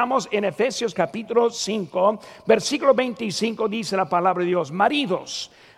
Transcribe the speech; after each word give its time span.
Estamos 0.00 0.30
en 0.32 0.46
Efesios 0.46 0.94
capítulo 0.94 1.50
5, 1.50 2.20
versículo 2.46 2.94
25 2.94 3.68
dice 3.68 3.98
la 3.98 4.08
palabra 4.08 4.42
de 4.42 4.48
Dios, 4.48 4.72
maridos, 4.72 5.50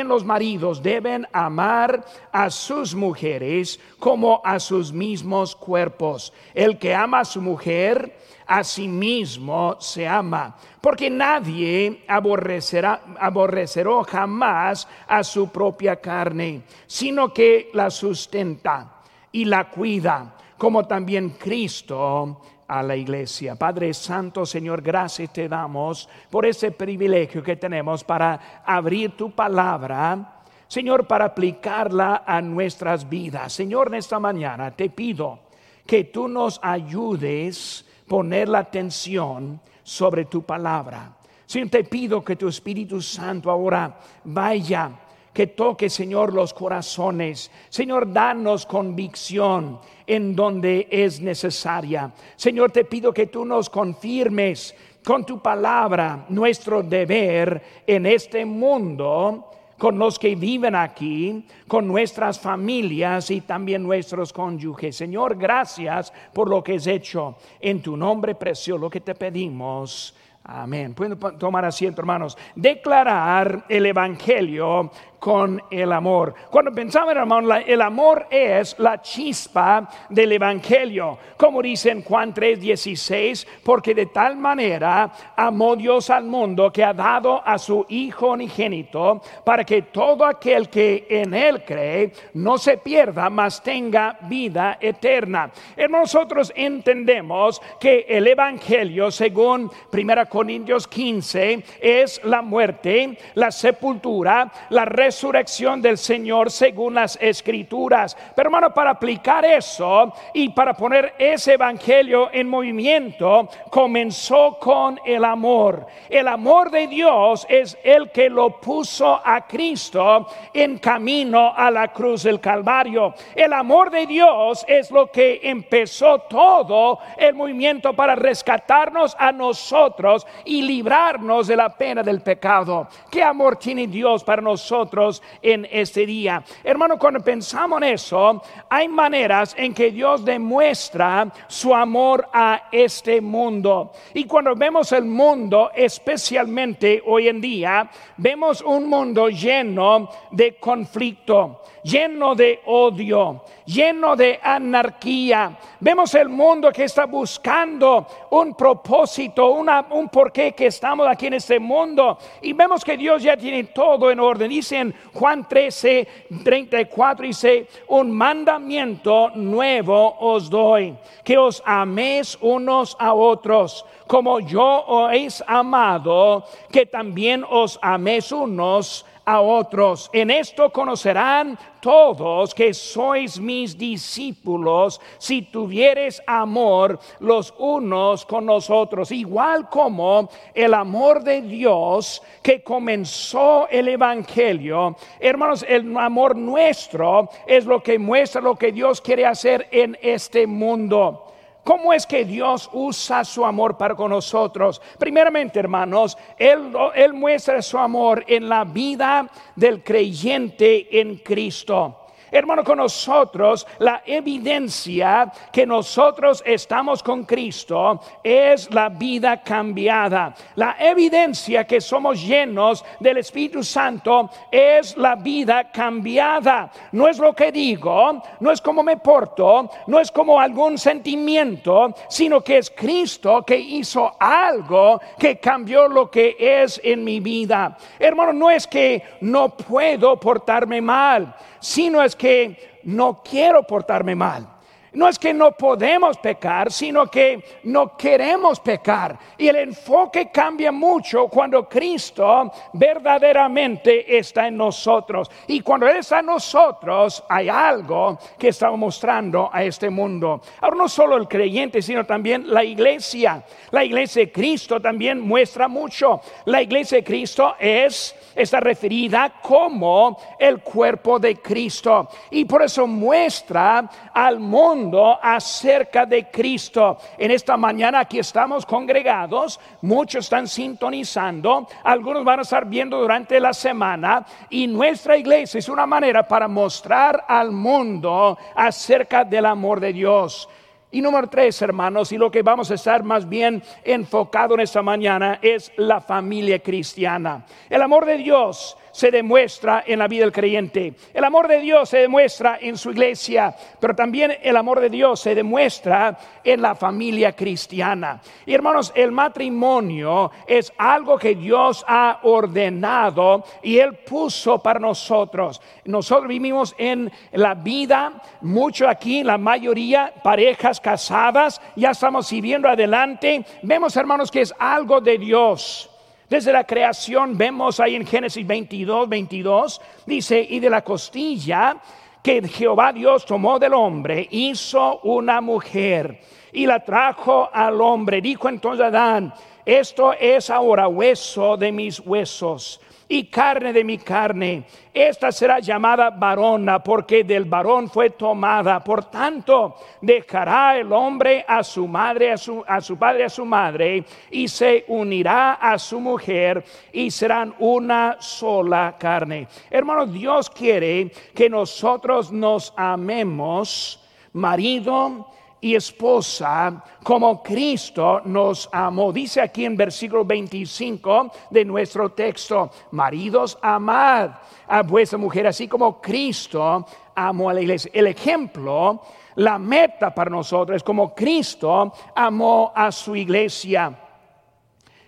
los 0.00 0.24
maridos 0.24 0.82
deben 0.82 1.26
amar 1.32 2.04
a 2.32 2.50
sus 2.50 2.94
mujeres 2.94 3.78
como 3.98 4.40
a 4.44 4.58
sus 4.58 4.92
mismos 4.92 5.54
cuerpos. 5.54 6.32
El 6.54 6.78
que 6.78 6.94
ama 6.94 7.20
a 7.20 7.24
su 7.24 7.40
mujer, 7.40 8.16
a 8.46 8.64
sí 8.64 8.88
mismo 8.88 9.76
se 9.80 10.06
ama, 10.06 10.56
porque 10.80 11.08
nadie 11.08 12.04
aborrecerá, 12.08 13.02
aborrecerá 13.18 14.04
jamás 14.04 14.88
a 15.06 15.22
su 15.22 15.48
propia 15.48 15.96
carne, 15.96 16.62
sino 16.86 17.32
que 17.32 17.70
la 17.72 17.90
sustenta 17.90 19.00
y 19.30 19.44
la 19.44 19.70
cuida, 19.70 20.36
como 20.58 20.86
también 20.86 21.30
Cristo 21.30 22.40
a 22.78 22.82
la 22.82 22.96
iglesia. 22.96 23.54
Padre 23.54 23.92
Santo, 23.92 24.46
Señor, 24.46 24.80
gracias 24.80 25.30
te 25.30 25.46
damos 25.46 26.08
por 26.30 26.46
ese 26.46 26.70
privilegio 26.70 27.42
que 27.42 27.56
tenemos 27.56 28.02
para 28.02 28.62
abrir 28.64 29.14
tu 29.14 29.30
palabra. 29.30 30.42
Señor, 30.66 31.06
para 31.06 31.26
aplicarla 31.26 32.22
a 32.26 32.40
nuestras 32.40 33.06
vidas. 33.06 33.52
Señor, 33.52 33.88
en 33.88 33.94
esta 33.96 34.18
mañana 34.18 34.70
te 34.70 34.88
pido 34.88 35.40
que 35.86 36.04
tú 36.04 36.28
nos 36.28 36.58
ayudes 36.62 37.84
poner 38.08 38.48
la 38.48 38.60
atención 38.60 39.60
sobre 39.82 40.24
tu 40.24 40.42
palabra. 40.42 41.12
Señor, 41.44 41.68
te 41.68 41.84
pido 41.84 42.24
que 42.24 42.36
tu 42.36 42.48
Espíritu 42.48 43.02
Santo 43.02 43.50
ahora 43.50 43.98
vaya, 44.24 44.92
que 45.32 45.46
toque, 45.48 45.88
Señor, 45.88 46.32
los 46.34 46.52
corazones. 46.52 47.50
Señor, 47.68 48.12
danos 48.12 48.66
convicción 48.66 49.80
en 50.06 50.36
donde 50.36 50.88
es 50.90 51.20
necesaria. 51.20 52.12
Señor, 52.36 52.70
te 52.70 52.84
pido 52.84 53.12
que 53.12 53.26
tú 53.26 53.44
nos 53.44 53.70
confirmes 53.70 54.74
con 55.04 55.24
tu 55.24 55.40
palabra 55.40 56.26
nuestro 56.28 56.82
deber 56.82 57.62
en 57.86 58.06
este 58.06 58.44
mundo 58.44 59.48
con 59.82 59.98
los 59.98 60.16
que 60.16 60.36
viven 60.36 60.76
aquí, 60.76 61.44
con 61.66 61.88
nuestras 61.88 62.38
familias 62.38 63.32
y 63.32 63.40
también 63.40 63.82
nuestros 63.82 64.32
cónyuges. 64.32 64.94
Señor, 64.94 65.36
gracias 65.36 66.12
por 66.32 66.48
lo 66.48 66.62
que 66.62 66.76
has 66.76 66.86
hecho. 66.86 67.36
En 67.60 67.82
tu 67.82 67.96
nombre 67.96 68.36
precioso 68.36 68.78
lo 68.78 68.88
que 68.88 69.00
te 69.00 69.16
pedimos. 69.16 70.14
Amén. 70.44 70.94
Pueden 70.94 71.18
tomar 71.38 71.64
asiento, 71.64 72.00
hermanos. 72.00 72.38
Declarar 72.54 73.64
el 73.68 73.86
Evangelio 73.86 74.92
con 75.22 75.62
el 75.70 75.92
amor. 75.92 76.34
Cuando 76.50 76.72
pensamos, 76.72 77.14
hermano, 77.14 77.54
el 77.54 77.80
amor 77.80 78.26
es 78.28 78.74
la 78.80 79.00
chispa 79.00 79.88
del 80.08 80.32
Evangelio. 80.32 81.16
Como 81.36 81.62
dice 81.62 81.92
en 81.92 82.02
Juan 82.02 82.34
3:16, 82.34 83.46
porque 83.62 83.94
de 83.94 84.06
tal 84.06 84.36
manera 84.36 85.12
amó 85.36 85.76
Dios 85.76 86.10
al 86.10 86.24
mundo 86.24 86.72
que 86.72 86.82
ha 86.82 86.92
dado 86.92 87.40
a 87.46 87.56
su 87.56 87.86
Hijo 87.88 88.32
unigénito 88.32 89.22
para 89.44 89.62
que 89.62 89.82
todo 89.82 90.24
aquel 90.24 90.68
que 90.68 91.06
en 91.08 91.34
Él 91.34 91.62
cree 91.64 92.12
no 92.34 92.58
se 92.58 92.78
pierda, 92.78 93.30
mas 93.30 93.62
tenga 93.62 94.18
vida 94.22 94.78
eterna. 94.80 95.52
nosotros 95.88 96.52
entendemos 96.56 97.62
que 97.78 98.06
el 98.08 98.26
Evangelio, 98.26 99.12
según 99.12 99.70
1 99.92 100.28
Corintios 100.28 100.88
15, 100.88 101.62
es 101.80 102.20
la 102.24 102.42
muerte, 102.42 103.16
la 103.34 103.52
sepultura, 103.52 104.50
la 104.70 104.84
resurrección 104.84 105.11
resurrección 105.12 105.82
del 105.82 105.98
Señor 105.98 106.50
según 106.50 106.94
las 106.94 107.18
escrituras. 107.20 108.16
Pero 108.34 108.48
hermano, 108.48 108.72
para 108.72 108.92
aplicar 108.92 109.44
eso 109.44 110.10
y 110.32 110.48
para 110.48 110.72
poner 110.72 111.14
ese 111.18 111.52
evangelio 111.52 112.30
en 112.32 112.48
movimiento, 112.48 113.46
comenzó 113.68 114.56
con 114.58 114.98
el 115.04 115.22
amor. 115.24 115.86
El 116.08 116.28
amor 116.28 116.70
de 116.70 116.86
Dios 116.86 117.46
es 117.46 117.76
el 117.84 118.10
que 118.10 118.30
lo 118.30 118.58
puso 118.58 119.20
a 119.22 119.46
Cristo 119.46 120.26
en 120.54 120.78
camino 120.78 121.52
a 121.54 121.70
la 121.70 121.88
cruz 121.88 122.22
del 122.22 122.40
Calvario. 122.40 123.14
El 123.34 123.52
amor 123.52 123.90
de 123.90 124.06
Dios 124.06 124.64
es 124.66 124.90
lo 124.90 125.10
que 125.10 125.40
empezó 125.42 126.20
todo 126.20 127.00
el 127.18 127.34
movimiento 127.34 127.92
para 127.92 128.14
rescatarnos 128.14 129.14
a 129.18 129.30
nosotros 129.30 130.26
y 130.46 130.62
librarnos 130.62 131.48
de 131.48 131.56
la 131.56 131.68
pena 131.68 132.02
del 132.02 132.22
pecado. 132.22 132.88
¿Qué 133.10 133.22
amor 133.22 133.56
tiene 133.56 133.86
Dios 133.86 134.24
para 134.24 134.40
nosotros? 134.40 135.01
En 135.40 135.66
este 135.70 136.06
día. 136.06 136.42
Hermano, 136.62 136.98
cuando 136.98 137.20
pensamos 137.20 137.82
en 137.82 137.88
eso, 137.88 138.42
hay 138.68 138.88
maneras 138.88 139.54
en 139.58 139.74
que 139.74 139.90
Dios 139.90 140.24
demuestra 140.24 141.32
su 141.48 141.74
amor 141.74 142.28
a 142.32 142.68
este 142.70 143.20
mundo. 143.20 143.92
Y 144.14 144.24
cuando 144.24 144.54
vemos 144.54 144.92
el 144.92 145.04
mundo, 145.04 145.70
especialmente 145.74 147.02
hoy 147.06 147.28
en 147.28 147.40
día, 147.40 147.90
vemos 148.16 148.62
un 148.62 148.88
mundo 148.88 149.28
lleno 149.28 150.08
de 150.30 150.56
conflicto 150.56 151.62
lleno 151.82 152.34
de 152.34 152.60
odio, 152.66 153.42
lleno 153.66 154.16
de 154.16 154.38
anarquía. 154.42 155.58
Vemos 155.80 156.14
el 156.14 156.28
mundo 156.28 156.70
que 156.72 156.84
está 156.84 157.06
buscando 157.06 158.06
un 158.30 158.54
propósito, 158.54 159.50
una, 159.50 159.86
un 159.90 160.08
porqué 160.08 160.52
que 160.52 160.66
estamos 160.66 161.06
aquí 161.08 161.26
en 161.26 161.34
este 161.34 161.58
mundo. 161.58 162.18
Y 162.40 162.52
vemos 162.52 162.84
que 162.84 162.96
Dios 162.96 163.22
ya 163.22 163.36
tiene 163.36 163.64
todo 163.64 164.10
en 164.10 164.20
orden. 164.20 164.48
Dice 164.48 164.78
en 164.78 164.94
Juan 165.12 165.48
13, 165.48 166.08
34, 166.44 167.26
dice, 167.26 167.66
un 167.88 168.10
mandamiento 168.10 169.30
nuevo 169.34 170.16
os 170.20 170.48
doy, 170.48 170.96
que 171.24 171.36
os 171.38 171.62
améis 171.64 172.38
unos 172.40 172.96
a 172.98 173.14
otros, 173.14 173.84
como 174.06 174.40
yo 174.40 174.84
os 174.86 175.12
he 175.12 175.28
amado, 175.46 176.44
que 176.70 176.86
también 176.86 177.44
os 177.48 177.78
améis 177.82 178.32
unos 178.32 179.04
a 179.24 179.40
otros. 179.40 180.10
En 180.12 180.30
esto 180.30 180.70
conocerán 180.70 181.58
todos 181.80 182.54
que 182.54 182.72
sois 182.72 183.40
mis 183.40 183.76
discípulos 183.76 185.00
si 185.18 185.42
tuvieres 185.42 186.22
amor 186.26 186.98
los 187.20 187.52
unos 187.58 188.24
con 188.24 188.46
los 188.46 188.70
otros, 188.70 189.10
igual 189.10 189.68
como 189.68 190.28
el 190.54 190.74
amor 190.74 191.22
de 191.22 191.42
Dios 191.42 192.22
que 192.42 192.62
comenzó 192.62 193.68
el 193.68 193.88
Evangelio. 193.88 194.96
Hermanos, 195.18 195.64
el 195.68 195.96
amor 195.96 196.36
nuestro 196.36 197.28
es 197.46 197.64
lo 197.66 197.82
que 197.82 197.98
muestra 197.98 198.40
lo 198.40 198.56
que 198.56 198.72
Dios 198.72 199.00
quiere 199.00 199.26
hacer 199.26 199.68
en 199.70 199.98
este 200.00 200.46
mundo. 200.46 201.32
¿Cómo 201.64 201.92
es 201.92 202.06
que 202.06 202.24
Dios 202.24 202.68
usa 202.72 203.24
su 203.24 203.44
amor 203.44 203.76
para 203.76 203.94
con 203.94 204.10
nosotros? 204.10 204.82
Primeramente, 204.98 205.60
hermanos, 205.60 206.18
él, 206.36 206.72
él, 206.94 207.12
muestra 207.12 207.62
su 207.62 207.78
amor 207.78 208.24
en 208.26 208.48
la 208.48 208.64
vida 208.64 209.30
del 209.54 209.84
creyente 209.84 211.00
en 211.00 211.16
Cristo. 211.18 212.01
Hermano, 212.32 212.64
con 212.64 212.78
nosotros 212.78 213.66
la 213.78 214.02
evidencia 214.06 215.30
que 215.52 215.66
nosotros 215.66 216.42
estamos 216.46 217.02
con 217.02 217.24
Cristo 217.24 218.00
es 218.24 218.72
la 218.72 218.88
vida 218.88 219.42
cambiada. 219.42 220.34
La 220.54 220.76
evidencia 220.78 221.66
que 221.66 221.78
somos 221.78 222.22
llenos 222.22 222.82
del 223.00 223.18
Espíritu 223.18 223.62
Santo 223.62 224.30
es 224.50 224.96
la 224.96 225.14
vida 225.14 225.70
cambiada. 225.70 226.70
No 226.92 227.06
es 227.06 227.18
lo 227.18 227.34
que 227.34 227.52
digo, 227.52 228.22
no 228.40 228.50
es 228.50 228.62
como 228.62 228.82
me 228.82 228.96
porto, 228.96 229.68
no 229.88 230.00
es 230.00 230.10
como 230.10 230.40
algún 230.40 230.78
sentimiento, 230.78 231.94
sino 232.08 232.40
que 232.40 232.56
es 232.56 232.70
Cristo 232.70 233.42
que 233.42 233.58
hizo 233.58 234.10
algo 234.18 235.02
que 235.18 235.38
cambió 235.38 235.86
lo 235.86 236.10
que 236.10 236.34
es 236.38 236.80
en 236.82 237.04
mi 237.04 237.20
vida. 237.20 237.76
Hermano, 237.98 238.32
no 238.32 238.50
es 238.50 238.66
que 238.66 239.02
no 239.20 239.50
puedo 239.50 240.18
portarme 240.18 240.80
mal 240.80 241.36
sino 241.62 242.02
es 242.02 242.14
que 242.14 242.80
no 242.84 243.22
quiero 243.22 243.62
portarme 243.62 244.14
mal. 244.14 244.46
No 244.94 245.08
es 245.08 245.18
que 245.18 245.32
no 245.32 245.52
podemos 245.52 246.18
pecar, 246.18 246.70
sino 246.70 247.06
que 247.06 247.42
no 247.64 247.96
queremos 247.96 248.60
pecar. 248.60 249.18
Y 249.38 249.48
el 249.48 249.56
enfoque 249.56 250.30
cambia 250.30 250.70
mucho 250.70 251.28
cuando 251.28 251.66
Cristo 251.66 252.52
verdaderamente 252.74 254.18
está 254.18 254.48
en 254.48 254.58
nosotros. 254.58 255.30
Y 255.46 255.60
cuando 255.60 255.88
Él 255.88 255.96
está 255.96 256.20
en 256.20 256.26
nosotros, 256.26 257.24
hay 257.26 257.48
algo 257.48 258.18
que 258.38 258.48
estamos 258.48 258.78
mostrando 258.78 259.48
a 259.50 259.64
este 259.64 259.88
mundo. 259.88 260.42
Ahora 260.60 260.76
no 260.76 260.88
solo 260.90 261.16
el 261.16 261.26
creyente, 261.26 261.80
sino 261.80 262.04
también 262.04 262.52
la 262.52 262.62
iglesia. 262.62 263.42
La 263.70 263.84
iglesia 263.84 264.26
de 264.26 264.32
Cristo 264.32 264.78
también 264.78 265.18
muestra 265.20 265.68
mucho. 265.68 266.20
La 266.44 266.60
iglesia 266.60 266.98
de 266.98 267.04
Cristo 267.04 267.54
es 267.58 268.14
está 268.34 268.60
referida 268.60 269.34
como 269.42 270.18
el 270.38 270.60
cuerpo 270.60 271.18
de 271.18 271.36
Cristo. 271.36 272.08
Y 272.30 272.44
por 272.44 272.62
eso 272.62 272.86
muestra 272.86 273.88
al 274.12 274.40
mundo 274.40 275.18
acerca 275.20 276.06
de 276.06 276.30
Cristo. 276.30 276.98
En 277.18 277.30
esta 277.30 277.56
mañana 277.56 278.00
aquí 278.00 278.18
estamos 278.18 278.66
congregados, 278.66 279.60
muchos 279.82 280.24
están 280.24 280.46
sintonizando, 280.48 281.66
algunos 281.84 282.24
van 282.24 282.40
a 282.40 282.42
estar 282.42 282.66
viendo 282.66 283.00
durante 283.00 283.40
la 283.40 283.52
semana 283.52 284.24
y 284.50 284.66
nuestra 284.66 285.16
iglesia 285.16 285.58
es 285.58 285.68
una 285.68 285.86
manera 285.86 286.26
para 286.26 286.48
mostrar 286.48 287.24
al 287.28 287.50
mundo 287.52 288.38
acerca 288.54 289.24
del 289.24 289.46
amor 289.46 289.80
de 289.80 289.92
Dios. 289.92 290.48
Y 290.94 291.00
número 291.00 291.26
tres, 291.26 291.60
hermanos, 291.62 292.12
y 292.12 292.18
lo 292.18 292.30
que 292.30 292.42
vamos 292.42 292.70
a 292.70 292.74
estar 292.74 293.02
más 293.02 293.26
bien 293.26 293.62
enfocado 293.82 294.52
en 294.54 294.60
esta 294.60 294.82
mañana 294.82 295.38
es 295.40 295.72
la 295.78 296.02
familia 296.02 296.58
cristiana. 296.58 297.46
El 297.70 297.80
amor 297.80 298.04
de 298.04 298.18
Dios 298.18 298.76
se 298.92 299.10
demuestra 299.10 299.82
en 299.86 299.98
la 299.98 300.08
vida 300.08 300.22
del 300.22 300.32
creyente. 300.32 300.94
El 301.12 301.24
amor 301.24 301.48
de 301.48 301.60
Dios 301.60 301.88
se 301.88 301.98
demuestra 301.98 302.58
en 302.60 302.76
su 302.76 302.90
iglesia, 302.90 303.54
pero 303.80 303.94
también 303.94 304.36
el 304.42 304.56
amor 304.56 304.80
de 304.80 304.90
Dios 304.90 305.20
se 305.20 305.34
demuestra 305.34 306.16
en 306.44 306.62
la 306.62 306.74
familia 306.74 307.32
cristiana. 307.32 308.20
Y 308.46 308.54
hermanos, 308.54 308.92
el 308.94 309.12
matrimonio 309.12 310.30
es 310.46 310.72
algo 310.78 311.18
que 311.18 311.34
Dios 311.34 311.84
ha 311.88 312.20
ordenado 312.22 313.44
y 313.62 313.78
Él 313.78 313.96
puso 313.96 314.58
para 314.58 314.78
nosotros. 314.78 315.60
Nosotros 315.84 316.28
vivimos 316.28 316.74
en 316.78 317.10
la 317.32 317.54
vida, 317.54 318.22
mucho 318.42 318.88
aquí, 318.88 319.24
la 319.24 319.38
mayoría 319.38 320.12
parejas 320.22 320.80
casadas, 320.80 321.60
ya 321.76 321.90
estamos 321.90 322.26
siguiendo 322.26 322.68
adelante. 322.68 323.44
Vemos, 323.62 323.96
hermanos, 323.96 324.30
que 324.30 324.42
es 324.42 324.54
algo 324.58 325.00
de 325.00 325.18
Dios. 325.18 325.91
Desde 326.32 326.50
la 326.50 326.64
creación 326.64 327.36
vemos 327.36 327.78
ahí 327.78 327.94
en 327.94 328.06
Génesis 328.06 328.46
22, 328.46 329.06
22, 329.06 329.80
dice, 330.06 330.40
y 330.40 330.60
de 330.60 330.70
la 330.70 330.82
costilla 330.82 331.76
que 332.22 332.48
Jehová 332.48 332.90
Dios 332.94 333.26
tomó 333.26 333.58
del 333.58 333.74
hombre, 333.74 334.28
hizo 334.30 335.00
una 335.00 335.42
mujer 335.42 336.22
y 336.50 336.64
la 336.64 336.82
trajo 336.82 337.50
al 337.52 337.78
hombre. 337.82 338.22
Dijo 338.22 338.48
entonces 338.48 338.86
Adán, 338.86 339.34
esto 339.66 340.14
es 340.14 340.48
ahora 340.48 340.88
hueso 340.88 341.58
de 341.58 341.70
mis 341.70 342.00
huesos 342.00 342.80
y 343.12 343.24
carne 343.24 343.74
de 343.74 343.84
mi 343.84 343.98
carne. 343.98 344.64
Esta 344.94 345.30
será 345.30 345.60
llamada 345.60 346.08
varona 346.08 346.82
porque 346.82 347.24
del 347.24 347.44
varón 347.44 347.90
fue 347.90 348.08
tomada. 348.08 348.82
Por 348.82 349.04
tanto, 349.04 349.76
dejará 350.00 350.78
el 350.78 350.90
hombre 350.90 351.44
a 351.46 351.62
su 351.62 351.86
madre, 351.86 352.32
a 352.32 352.38
su, 352.38 352.64
a 352.66 352.80
su 352.80 352.96
padre, 352.96 353.24
a 353.24 353.28
su 353.28 353.44
madre, 353.44 354.02
y 354.30 354.48
se 354.48 354.86
unirá 354.88 355.54
a 355.54 355.78
su 355.78 356.00
mujer 356.00 356.64
y 356.90 357.10
serán 357.10 357.54
una 357.58 358.16
sola 358.18 358.96
carne. 358.98 359.46
Hermanos, 359.68 360.10
Dios 360.10 360.48
quiere 360.48 361.12
que 361.34 361.50
nosotros 361.50 362.32
nos 362.32 362.72
amemos, 362.78 364.00
marido, 364.32 365.31
y 365.62 365.76
esposa 365.76 366.84
como 367.02 367.42
Cristo 367.42 368.20
nos 368.24 368.68
amó. 368.72 369.12
Dice 369.12 369.40
aquí 369.40 369.64
en 369.64 369.76
versículo 369.76 370.24
25 370.24 371.30
de 371.50 371.64
nuestro 371.64 372.10
texto, 372.10 372.70
maridos, 372.90 373.56
amad 373.62 374.30
a 374.66 374.82
vuestra 374.82 375.18
mujer 375.18 375.46
así 375.46 375.68
como 375.68 376.00
Cristo 376.00 376.84
amó 377.14 377.48
a 377.48 377.54
la 377.54 377.60
iglesia. 377.60 377.90
El 377.94 378.08
ejemplo, 378.08 379.02
la 379.36 379.56
meta 379.56 380.12
para 380.12 380.30
nosotros 380.30 380.76
es 380.76 380.82
como 380.82 381.14
Cristo 381.14 381.92
amó 382.14 382.72
a 382.74 382.90
su 382.90 383.14
iglesia. 383.14 383.96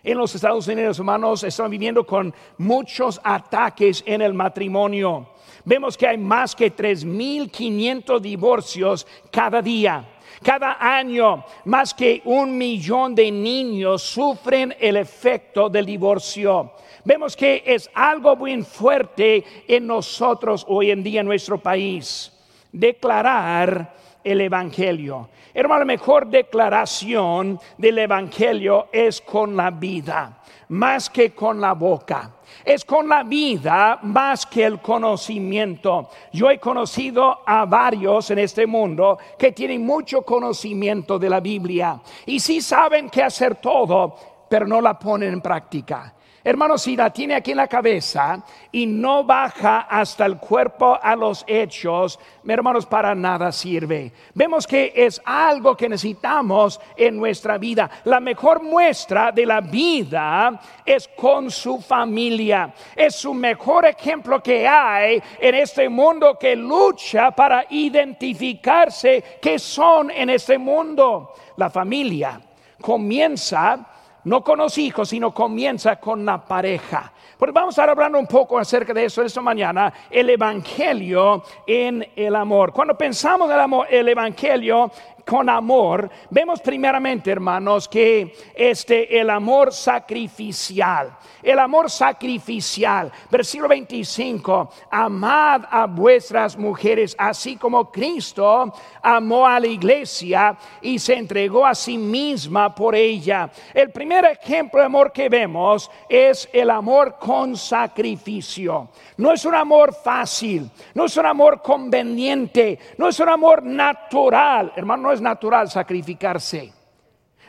En 0.04 0.18
los 0.18 0.34
Estados 0.34 0.68
Unidos, 0.68 0.98
hermanos, 0.98 1.42
están 1.42 1.70
viviendo 1.70 2.06
con 2.06 2.32
muchos 2.58 3.20
ataques 3.24 4.04
en 4.06 4.22
el 4.22 4.34
matrimonio. 4.34 5.30
Vemos 5.64 5.96
que 5.96 6.06
hay 6.06 6.18
más 6.18 6.54
que 6.54 6.74
3.500 6.74 8.20
divorcios 8.20 9.06
cada 9.32 9.60
día. 9.62 10.13
Cada 10.44 10.76
año 10.78 11.42
más 11.64 11.94
que 11.94 12.20
un 12.26 12.58
millón 12.58 13.14
de 13.14 13.32
niños 13.32 14.02
sufren 14.02 14.76
el 14.78 14.98
efecto 14.98 15.70
del 15.70 15.86
divorcio. 15.86 16.72
Vemos 17.02 17.34
que 17.34 17.62
es 17.64 17.90
algo 17.94 18.36
muy 18.36 18.62
fuerte 18.62 19.42
en 19.66 19.86
nosotros 19.86 20.66
hoy 20.68 20.90
en 20.90 21.02
día 21.02 21.22
en 21.22 21.26
nuestro 21.26 21.56
país. 21.56 22.30
Declarar 22.70 23.94
el 24.22 24.42
Evangelio. 24.42 25.30
Hermano, 25.54 25.78
la 25.78 25.86
mejor 25.86 26.26
declaración 26.26 27.58
del 27.78 28.00
Evangelio 28.00 28.88
es 28.92 29.22
con 29.22 29.56
la 29.56 29.70
vida, 29.70 30.42
más 30.68 31.08
que 31.08 31.30
con 31.30 31.58
la 31.58 31.72
boca 31.72 32.33
es 32.64 32.84
con 32.84 33.08
la 33.08 33.22
vida 33.22 33.98
más 34.02 34.46
que 34.46 34.64
el 34.64 34.80
conocimiento. 34.80 36.10
Yo 36.32 36.50
he 36.50 36.58
conocido 36.58 37.40
a 37.46 37.64
varios 37.64 38.30
en 38.30 38.38
este 38.38 38.66
mundo 38.66 39.18
que 39.38 39.52
tienen 39.52 39.84
mucho 39.84 40.22
conocimiento 40.22 41.18
de 41.18 41.30
la 41.30 41.40
Biblia 41.40 42.00
y 42.26 42.40
sí 42.40 42.60
saben 42.60 43.10
qué 43.10 43.22
hacer 43.22 43.56
todo, 43.56 44.16
pero 44.48 44.66
no 44.66 44.80
la 44.80 44.98
ponen 44.98 45.32
en 45.32 45.40
práctica. 45.40 46.13
Hermanos, 46.46 46.82
si 46.82 46.94
la 46.94 47.08
tiene 47.10 47.36
aquí 47.36 47.52
en 47.52 47.56
la 47.56 47.68
cabeza 47.68 48.44
y 48.70 48.84
no 48.84 49.24
baja 49.24 49.86
hasta 49.88 50.26
el 50.26 50.36
cuerpo 50.36 50.98
a 51.02 51.16
los 51.16 51.42
hechos, 51.46 52.20
hermanos, 52.46 52.84
para 52.84 53.14
nada 53.14 53.50
sirve. 53.50 54.12
Vemos 54.34 54.66
que 54.66 54.92
es 54.94 55.22
algo 55.24 55.74
que 55.74 55.88
necesitamos 55.88 56.78
en 56.98 57.16
nuestra 57.16 57.56
vida. 57.56 57.90
La 58.04 58.20
mejor 58.20 58.62
muestra 58.62 59.32
de 59.32 59.46
la 59.46 59.62
vida 59.62 60.60
es 60.84 61.08
con 61.16 61.50
su 61.50 61.80
familia. 61.80 62.74
Es 62.94 63.16
su 63.16 63.32
mejor 63.32 63.86
ejemplo 63.86 64.42
que 64.42 64.68
hay 64.68 65.22
en 65.40 65.54
este 65.54 65.88
mundo 65.88 66.38
que 66.38 66.54
lucha 66.54 67.30
para 67.30 67.64
identificarse 67.70 69.38
que 69.40 69.58
son 69.58 70.10
en 70.10 70.28
este 70.28 70.58
mundo. 70.58 71.32
La 71.56 71.70
familia 71.70 72.38
comienza 72.82 73.93
no 74.24 74.42
con 74.42 74.58
los 74.58 74.76
hijos, 74.78 75.08
sino 75.08 75.32
comienza 75.32 75.96
con 75.96 76.24
la 76.24 76.44
pareja. 76.44 77.12
Pues 77.38 77.52
vamos 77.52 77.76
a 77.76 77.82
estar 77.82 77.90
hablando 77.90 78.18
un 78.18 78.26
poco 78.26 78.58
acerca 78.58 78.94
de 78.94 79.04
eso 79.04 79.22
esta 79.22 79.40
mañana, 79.40 79.92
el 80.10 80.30
Evangelio 80.30 81.42
en 81.66 82.06
el 82.16 82.34
amor. 82.34 82.72
Cuando 82.72 82.96
pensamos 82.96 83.48
en 83.48 83.54
el, 83.54 83.60
amor, 83.60 83.86
el 83.90 84.08
Evangelio 84.08 84.90
con 85.26 85.48
amor, 85.48 86.10
vemos 86.30 86.60
primeramente, 86.60 87.30
hermanos, 87.30 87.88
que 87.88 88.34
este 88.54 89.20
el 89.20 89.30
amor 89.30 89.72
sacrificial, 89.72 91.16
el 91.42 91.58
amor 91.58 91.90
sacrificial, 91.90 93.10
versículo 93.30 93.68
25, 93.68 94.70
amad 94.90 95.62
a 95.70 95.86
vuestras 95.86 96.56
mujeres 96.56 97.14
así 97.18 97.56
como 97.56 97.90
Cristo 97.90 98.72
amó 99.02 99.46
a 99.46 99.60
la 99.60 99.66
iglesia 99.66 100.56
y 100.80 100.98
se 100.98 101.14
entregó 101.14 101.66
a 101.66 101.74
sí 101.74 101.98
misma 101.98 102.74
por 102.74 102.94
ella. 102.94 103.50
El 103.72 103.90
primer 103.90 104.24
ejemplo 104.24 104.80
de 104.80 104.86
amor 104.86 105.12
que 105.12 105.28
vemos 105.28 105.90
es 106.08 106.48
el 106.52 106.70
amor 106.70 107.16
con 107.18 107.56
sacrificio. 107.56 108.88
No 109.16 109.32
es 109.32 109.44
un 109.44 109.54
amor 109.54 109.94
fácil, 109.94 110.70
no 110.94 111.04
es 111.04 111.16
un 111.16 111.26
amor 111.26 111.62
conveniente, 111.62 112.78
no 112.98 113.08
es 113.08 113.20
un 113.20 113.28
amor 113.28 113.62
natural, 113.62 114.72
hermano, 114.76 115.12
es 115.14 115.20
natural 115.20 115.70
sacrificarse. 115.70 116.72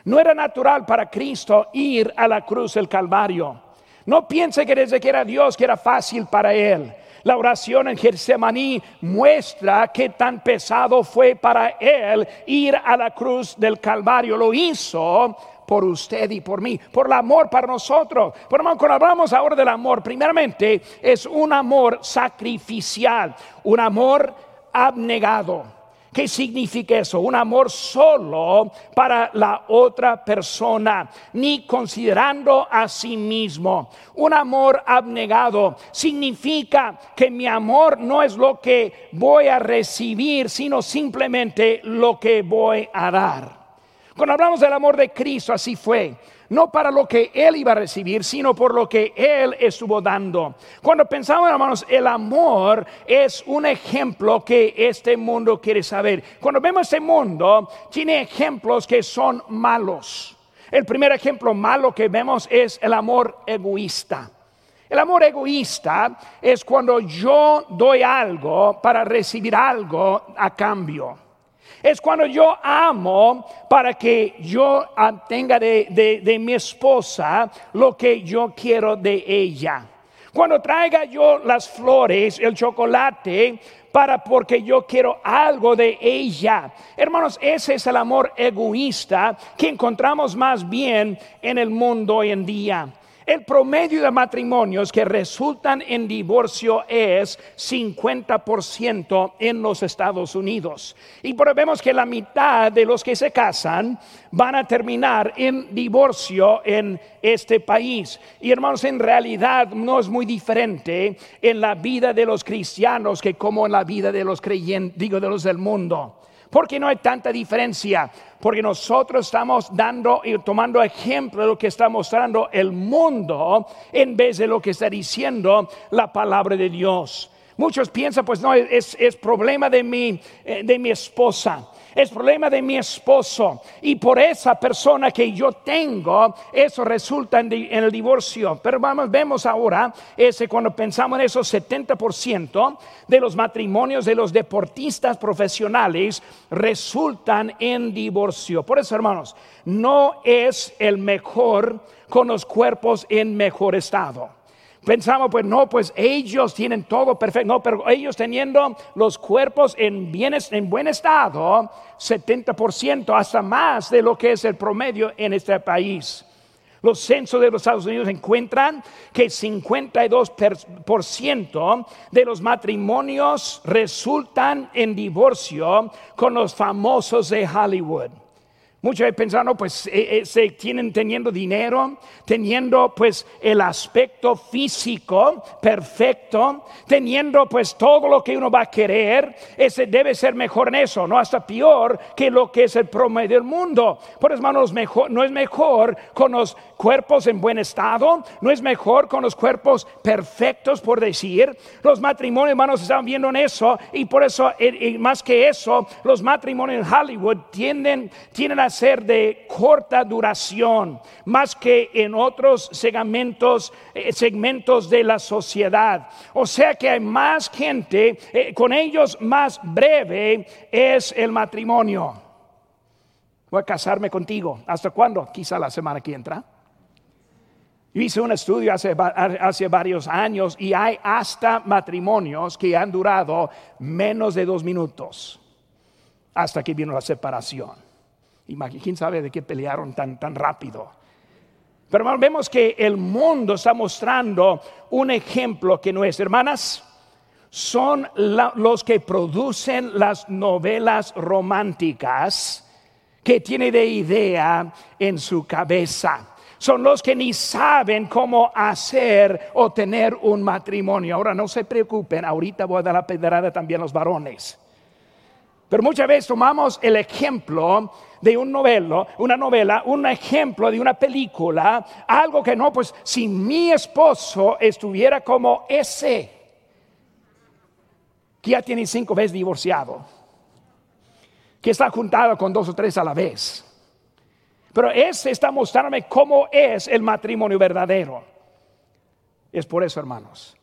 No 0.06 0.20
era 0.20 0.34
natural 0.34 0.86
para 0.86 1.10
Cristo 1.10 1.70
ir 1.74 2.14
a 2.16 2.28
la 2.28 2.46
cruz 2.46 2.76
del 2.76 2.88
Calvario. 2.88 3.60
No 4.06 4.28
piense 4.28 4.66
que 4.66 4.76
desde 4.76 5.00
que 5.00 5.10
era 5.10 5.26
Dios 5.26 5.58
que 5.58 5.64
era 5.64 5.78
fácil 5.78 6.28
para 6.28 6.54
él. 6.54 6.94
La 7.24 7.38
oración 7.38 7.88
en 7.88 7.98
Getsemaní 7.98 8.82
muestra 9.02 9.88
que 9.88 10.10
tan 10.10 10.44
pesado 10.44 11.04
fue 11.04 11.36
para 11.36 11.70
él 11.80 12.28
ir 12.46 12.76
a 12.76 12.96
la 12.96 13.10
cruz 13.16 13.56
del 13.58 13.80
Calvario. 13.80 14.38
Lo 14.38 14.54
hizo 14.54 15.36
por 15.66 15.84
usted 15.84 16.30
y 16.30 16.42
por 16.42 16.62
mí, 16.62 16.78
por 16.78 17.08
el 17.08 17.14
amor 17.14 17.50
para 17.50 17.66
nosotros. 17.66 18.36
Por 18.48 18.60
hermano, 18.60 18.78
cuando 18.78 18.94
hablamos 18.94 19.34
ahora 19.34 19.56
del 19.56 19.70
amor, 19.70 20.04
primeramente 20.04 20.80
es 21.02 21.26
un 21.26 21.52
amor 21.52 21.98
sacrificial, 22.04 23.36
un 23.64 23.80
amor 23.80 24.32
abnegado 24.72 25.75
¿Qué 26.16 26.30
significa 26.30 26.98
eso? 27.00 27.20
Un 27.20 27.36
amor 27.36 27.70
solo 27.70 28.72
para 28.96 29.32
la 29.34 29.66
otra 29.68 30.24
persona, 30.24 31.10
ni 31.34 31.66
considerando 31.66 32.66
a 32.72 32.88
sí 32.88 33.18
mismo. 33.18 33.90
Un 34.14 34.34
amor 34.34 34.82
abnegado 34.86 35.76
significa 35.92 36.98
que 37.14 37.30
mi 37.30 37.46
amor 37.48 38.00
no 38.00 38.24
es 38.24 38.38
lo 38.38 38.62
que 38.62 39.10
voy 39.12 39.50
a 39.50 39.60
recibir, 39.60 40.50
sino 40.50 40.82
simplemente 40.82 41.82
lo 41.84 42.18
que 42.18 42.44
voy 42.44 42.88
a 42.94 43.12
dar. 43.12 43.65
Cuando 44.16 44.34
hablamos 44.34 44.60
del 44.60 44.72
amor 44.72 44.96
de 44.96 45.10
Cristo, 45.10 45.52
así 45.52 45.76
fue 45.76 46.16
no 46.50 46.72
para 46.72 46.92
lo 46.92 47.08
que 47.08 47.32
él 47.34 47.56
iba 47.56 47.72
a 47.72 47.76
recibir, 47.76 48.24
sino 48.24 48.54
por 48.54 48.74
lo 48.74 48.88
que 48.88 49.14
él 49.16 49.56
estuvo 49.60 50.02
dando. 50.02 50.56
Cuando 50.82 51.06
pensamos, 51.06 51.50
hermanos, 51.50 51.86
el 51.90 52.08
amor 52.08 52.86
es 53.06 53.44
un 53.48 53.66
ejemplo 53.66 54.44
que 54.44 54.74
este 54.78 55.18
mundo 55.18 55.60
quiere 55.60 55.82
saber. 55.84 56.24
Cuando 56.40 56.62
vemos 56.62 56.84
este 56.84 57.00
mundo, 57.00 57.70
tiene 57.90 58.22
ejemplos 58.22 58.86
que 58.86 59.02
son 59.02 59.44
malos. 59.50 60.38
El 60.72 60.86
primer 60.86 61.12
ejemplo 61.12 61.54
malo 61.54 61.94
que 61.94 62.08
vemos 62.08 62.48
es 62.50 62.80
el 62.82 62.94
amor 62.94 63.40
egoísta. 63.46 64.30
El 64.88 65.00
amor 65.00 65.24
egoísta 65.24 66.18
es 66.42 66.64
cuando 66.64 67.00
yo 67.00 67.66
doy 67.70 68.04
algo 68.04 68.80
para 68.82 69.04
recibir 69.04 69.56
algo 69.56 70.28
a 70.38 70.56
cambio 70.56 71.25
es 71.86 72.02
cuando 72.02 72.26
yo 72.26 72.58
amo 72.64 73.46
para 73.70 73.94
que 73.94 74.38
yo 74.40 74.84
tenga 75.30 75.60
de, 75.60 76.38
mi 76.42 76.56
esposa 76.56 77.52
lo 77.74 77.96
que 77.96 78.24
yo 78.24 78.54
quiero 78.56 78.96
de 78.96 79.24
ella. 79.28 79.86
Cuando 80.34 80.60
traiga 80.60 81.06
yo 81.06 81.38
las 81.38 81.70
flores, 81.70 82.40
el 82.40 82.56
chocolate, 82.56 83.60
para 83.92 84.18
porque 84.24 84.64
yo 84.64 84.88
quiero 84.88 85.22
algo 85.24 85.76
de 85.76 86.00
ella. 86.02 86.74
Hermanos, 86.98 87.38
ese 87.40 87.76
es 87.76 87.86
el 87.86 87.98
amor 87.98 88.34
egoísta 88.36 89.38
que 89.56 89.70
encontramos 89.70 90.36
más 90.36 90.68
bien 90.68 91.20
en 91.40 91.60
el 91.60 91.70
mundo 91.70 92.16
hoy 92.16 92.32
en 92.32 92.48
día. 92.48 92.90
El 93.26 93.44
promedio 93.44 94.04
de 94.04 94.12
matrimonios 94.12 94.92
que 94.92 95.04
resultan 95.04 95.82
en 95.82 96.08
divorcio 96.08 96.84
es 96.88 97.40
50% 97.58 99.34
en 99.40 99.64
los 99.64 99.82
Estados 99.82 100.36
Unidos. 100.36 100.96
Y 101.24 101.34
vemos 101.34 101.82
que 101.82 101.92
la 101.92 102.06
mitad 102.06 102.72
de 102.72 102.86
los 102.86 103.04
que 103.04 103.16
se 103.16 103.32
casan 103.32 103.98
van 104.30 104.54
a 104.54 104.68
terminar 104.68 105.34
en 105.38 105.74
divorcio 105.74 106.62
en 106.64 107.00
este 107.20 107.60
país. 107.62 108.20
Y 108.42 108.52
hermanos, 108.52 108.84
en 108.84 109.00
realidad 109.00 109.70
no 109.70 110.00
es 110.00 110.08
muy 110.08 110.28
diferente 110.28 111.18
en 111.42 111.60
la 111.60 111.74
vida 111.74 112.14
de 112.14 112.28
los 112.28 112.44
cristianos 112.44 113.24
que 113.24 113.34
como 113.34 113.66
en 113.66 113.72
la 113.72 113.84
vida 113.84 114.12
de 114.12 114.24
los 114.24 114.40
creyentes, 114.40 115.00
digo, 115.00 115.20
de 115.20 115.30
los 115.30 115.42
del 115.42 115.58
mundo. 115.58 116.20
Porque 116.56 116.80
no 116.80 116.88
hay 116.88 116.96
tanta 116.96 117.34
diferencia? 117.34 118.10
Porque 118.40 118.62
nosotros 118.62 119.26
estamos 119.26 119.76
dando 119.76 120.22
y 120.24 120.38
tomando 120.40 120.82
ejemplo 120.82 121.42
de 121.42 121.48
lo 121.48 121.58
que 121.58 121.68
está 121.68 121.90
mostrando 121.90 122.48
el 122.50 122.72
mundo 122.72 123.68
en 123.92 124.16
vez 124.16 124.38
de 124.38 124.48
lo 124.48 124.62
que 124.62 124.70
está 124.70 124.90
diciendo 124.90 125.68
la 125.92 126.14
palabra 126.14 126.56
de 126.56 126.70
Dios. 126.70 127.30
Muchos 127.58 127.90
piensan, 127.90 128.24
pues 128.24 128.40
no, 128.40 128.54
es, 128.54 128.96
problema 129.22 129.70
de 129.70 129.84
mi, 129.84 130.18
eh, 130.46 130.62
de 130.64 130.80
mi 130.80 130.92
esposa 130.92 131.68
es 131.96 132.10
problema 132.10 132.50
de 132.50 132.62
mi 132.62 132.78
esposo. 132.78 133.62
Y 133.82 133.96
por 133.96 134.20
esa 134.20 134.56
persona 134.56 135.12
que 135.12 135.32
yo 135.32 135.54
tengo, 135.54 136.36
eso 136.52 136.84
resulta 136.84 137.40
en, 137.40 137.52
el 137.54 137.90
divorcio. 137.90 138.60
Pero 138.62 138.80
vamos, 138.80 139.10
vemos 139.10 139.46
ahora, 139.46 139.94
ese 140.18 140.50
cuando 140.50 140.76
pensamos 140.76 141.18
en 141.20 141.26
esos 141.26 141.52
70% 141.54 142.78
de 143.08 143.20
los 143.20 143.36
matrimonios 143.36 144.04
de 144.04 144.16
los 144.16 144.34
deportistas 144.34 145.18
profesionales 145.18 146.22
resultan 146.52 147.56
en 147.60 147.94
divorcio. 147.94 148.64
Por 148.64 148.80
eso, 148.80 148.94
hermanos, 148.94 149.36
no 149.64 150.22
es 150.26 150.74
el 150.78 150.98
mejor 150.98 151.80
con 152.10 152.28
los 152.28 152.46
cuerpos 152.46 153.06
en 153.10 153.38
mejor 153.38 153.76
estado 153.76 154.35
pensamos, 154.86 155.30
pues 155.32 155.44
no, 155.44 155.68
pues 155.68 155.92
ellos 155.96 156.54
tienen 156.54 156.84
todo 156.84 157.18
perfecto. 157.18 157.48
No, 157.48 157.62
pero 157.62 157.90
ellos 157.90 158.16
teniendo 158.16 158.78
los 158.96 159.18
cuerpos 159.18 159.76
en, 159.78 160.12
en 160.14 160.70
buen 160.70 160.88
estado, 160.88 161.70
70%, 162.00 163.18
hasta 163.18 163.42
más 163.42 163.90
de 163.90 164.02
lo 164.02 164.18
que 164.18 164.32
es 164.34 164.44
el 164.46 164.56
promedio 164.56 165.12
en 165.18 165.34
este 165.34 165.60
país. 165.60 166.24
Los 166.82 167.00
censos 167.00 167.42
de 167.42 167.50
los 167.50 167.64
Estados 167.64 167.88
Unidos 167.88 168.08
encuentran 168.08 168.84
que 169.12 169.26
52% 169.26 171.86
de 172.12 172.26
los 172.26 172.42
matrimonios 172.42 173.62
resultan 173.66 174.70
en 174.72 174.96
divorcio 174.96 175.92
con 176.16 176.36
los 176.36 176.54
famosos 176.54 177.30
de 177.30 177.48
Hollywood. 177.48 178.25
Muchos 178.86 179.12
pensaron, 179.16 179.58
pues 179.58 179.88
eh, 179.88 180.20
eh, 180.20 180.26
se 180.28 180.52
tienen 180.52 180.94
teniendo 180.94 181.32
dinero, 181.32 181.98
teniendo 182.24 182.94
pues 182.96 183.26
el 183.42 183.60
aspecto 183.62 184.36
físico 184.36 185.44
perfecto, 185.60 186.66
teniendo 186.86 187.50
pues 187.50 187.74
todo 187.74 188.08
lo 188.08 188.24
que 188.24 188.38
uno 188.38 188.52
va 188.52 188.62
a 188.62 188.66
querer, 188.68 189.36
ese 189.58 189.88
debe 189.88 190.14
ser 190.14 190.36
mejor 190.36 190.68
en 190.68 190.76
eso, 190.76 191.08
no 191.08 191.18
hasta 191.18 191.48
peor 191.48 191.98
que 192.16 192.30
lo 192.30 192.52
que 192.52 192.66
es 192.66 192.76
el 192.76 192.86
promedio 192.86 193.38
del 193.38 193.44
mundo. 193.44 193.98
Por 194.20 194.32
eso, 194.32 194.38
hermanos, 194.38 194.72
mejor, 194.72 195.10
no 195.10 195.24
es 195.24 195.32
mejor 195.32 195.98
con 196.14 196.34
los 196.34 196.56
cuerpos 196.78 197.26
en 197.26 197.42
buen 197.42 197.58
estado, 197.58 198.24
no 198.42 198.52
es 198.52 198.62
mejor 198.62 199.08
con 199.08 199.24
los 199.24 199.36
cuerpos 199.36 199.88
perfectos, 200.04 200.80
por 200.80 201.00
decir. 201.00 201.58
Los 201.82 202.00
matrimonios, 202.00 202.52
hermanos, 202.52 202.84
están 202.84 203.04
viendo 203.04 203.30
en 203.30 203.38
eso 203.38 203.80
y 203.94 204.06
por 204.06 204.24
eso, 204.24 204.54
eh, 204.60 204.96
más 205.00 205.24
que 205.24 205.50
eso, 205.50 205.88
los 206.04 206.22
matrimonios 206.22 206.86
en 206.86 206.94
Hollywood 206.94 207.38
tienden, 207.50 208.12
tienden 208.32 208.60
a 208.60 208.75
ser 208.76 209.06
de 209.06 209.48
corta 209.48 210.04
duración, 210.04 211.00
más 211.26 211.56
que 211.56 211.90
en 211.94 212.14
otros 212.14 212.70
segmentos, 212.72 213.72
eh, 213.94 214.12
segmentos 214.12 214.90
de 214.90 215.04
la 215.04 215.18
sociedad. 215.18 216.10
O 216.34 216.46
sea 216.46 216.76
que 216.76 216.90
hay 216.90 217.00
más 217.00 217.50
gente, 217.50 218.18
eh, 218.34 218.54
con 218.54 218.74
ellos 218.74 219.18
más 219.22 219.60
breve 219.64 220.46
es 220.72 221.14
el 221.16 221.32
matrimonio. 221.32 222.22
Voy 223.50 223.62
a 223.62 223.64
casarme 223.64 224.10
contigo. 224.10 224.60
¿Hasta 224.68 224.90
cuándo? 224.90 225.28
Quizá 225.32 225.58
la 225.58 225.70
semana 225.70 226.02
que 226.02 226.14
entra. 226.14 226.44
Yo 227.94 228.02
hice 228.02 228.20
un 228.20 228.34
estudio 228.34 228.74
hace, 228.74 228.94
hace, 228.98 229.70
varios 229.70 230.06
años 230.10 230.58
y 230.60 230.74
hay 230.74 231.00
hasta 231.02 231.62
matrimonios 231.62 232.58
que 232.58 232.76
han 232.76 232.92
durado 232.92 233.50
menos 233.80 234.36
de 234.36 234.46
dos 234.46 234.66
minutos 234.66 235.40
hasta 236.34 236.62
que 236.62 236.74
vino 236.74 236.92
la 236.92 237.00
separación. 237.00 237.85
Y 238.48 238.58
quién 238.80 238.96
sabe 238.96 239.22
de 239.22 239.32
qué 239.32 239.42
pelearon 239.42 239.94
tan, 239.94 240.20
tan 240.20 240.36
rápido. 240.36 240.92
Pero 241.90 242.18
vemos 242.18 242.50
que 242.50 242.76
el 242.78 242.98
mundo 242.98 243.54
está 243.54 243.74
mostrando 243.74 244.62
un 244.92 245.12
ejemplo 245.12 245.80
que 245.80 245.94
no 245.94 246.04
es. 246.04 246.20
Hermanas, 246.20 246.84
son 247.50 248.08
los 248.16 248.84
que 248.84 249.00
producen 249.00 249.98
las 249.98 250.28
novelas 250.30 251.14
románticas 251.16 252.62
que 253.24 253.40
tiene 253.40 253.72
de 253.72 253.86
idea 253.86 254.74
en 255.00 255.18
su 255.18 255.48
cabeza. 255.48 256.36
Son 256.58 256.84
los 256.84 257.02
que 257.02 257.16
ni 257.16 257.34
saben 257.34 258.08
cómo 258.08 258.52
hacer 258.54 259.52
o 259.54 259.72
tener 259.72 260.16
un 260.16 260.44
matrimonio. 260.44 261.16
Ahora 261.16 261.34
no 261.34 261.48
se 261.48 261.64
preocupen, 261.64 262.26
ahorita 262.26 262.66
voy 262.66 262.80
a 262.80 262.84
dar 262.84 262.94
la 262.94 263.08
pedrada 263.08 263.52
también 263.52 263.80
a 263.82 263.84
los 263.84 263.94
varones. 263.94 264.60
Pero 265.70 265.82
muchas 265.82 266.08
veces 266.08 266.28
tomamos 266.28 266.80
el 266.82 266.96
ejemplo 266.96 267.92
de 268.22 268.38
un 268.38 268.52
novelo, 268.52 269.08
una 269.18 269.36
novela, 269.36 269.84
un 269.86 270.06
ejemplo 270.06 270.70
de 270.70 270.80
una 270.80 270.94
película, 270.94 271.86
algo 272.08 272.44
que 272.44 272.56
no, 272.56 272.72
pues 272.72 272.94
si 273.04 273.28
mi 273.28 273.72
esposo 273.72 274.58
estuviera 274.60 275.22
como 275.22 275.66
ese, 275.68 276.32
que 278.42 278.52
ya 278.52 278.62
tiene 278.62 278.86
cinco 278.86 279.16
veces 279.16 279.32
divorciado, 279.32 280.06
que 281.60 281.72
está 281.72 281.90
juntado 281.90 282.38
con 282.38 282.54
dos 282.54 282.70
o 282.70 282.74
tres 282.74 282.98
a 282.98 283.04
la 283.04 283.14
vez. 283.14 283.64
Pero 284.72 284.92
ese 284.92 285.32
está 285.32 285.52
mostrándome 285.52 286.08
cómo 286.08 286.48
es 286.52 286.88
el 286.88 287.02
matrimonio 287.02 287.58
verdadero. 287.58 288.24
Es 289.52 289.66
por 289.66 289.84
eso, 289.84 290.00
hermanos, 290.00 290.56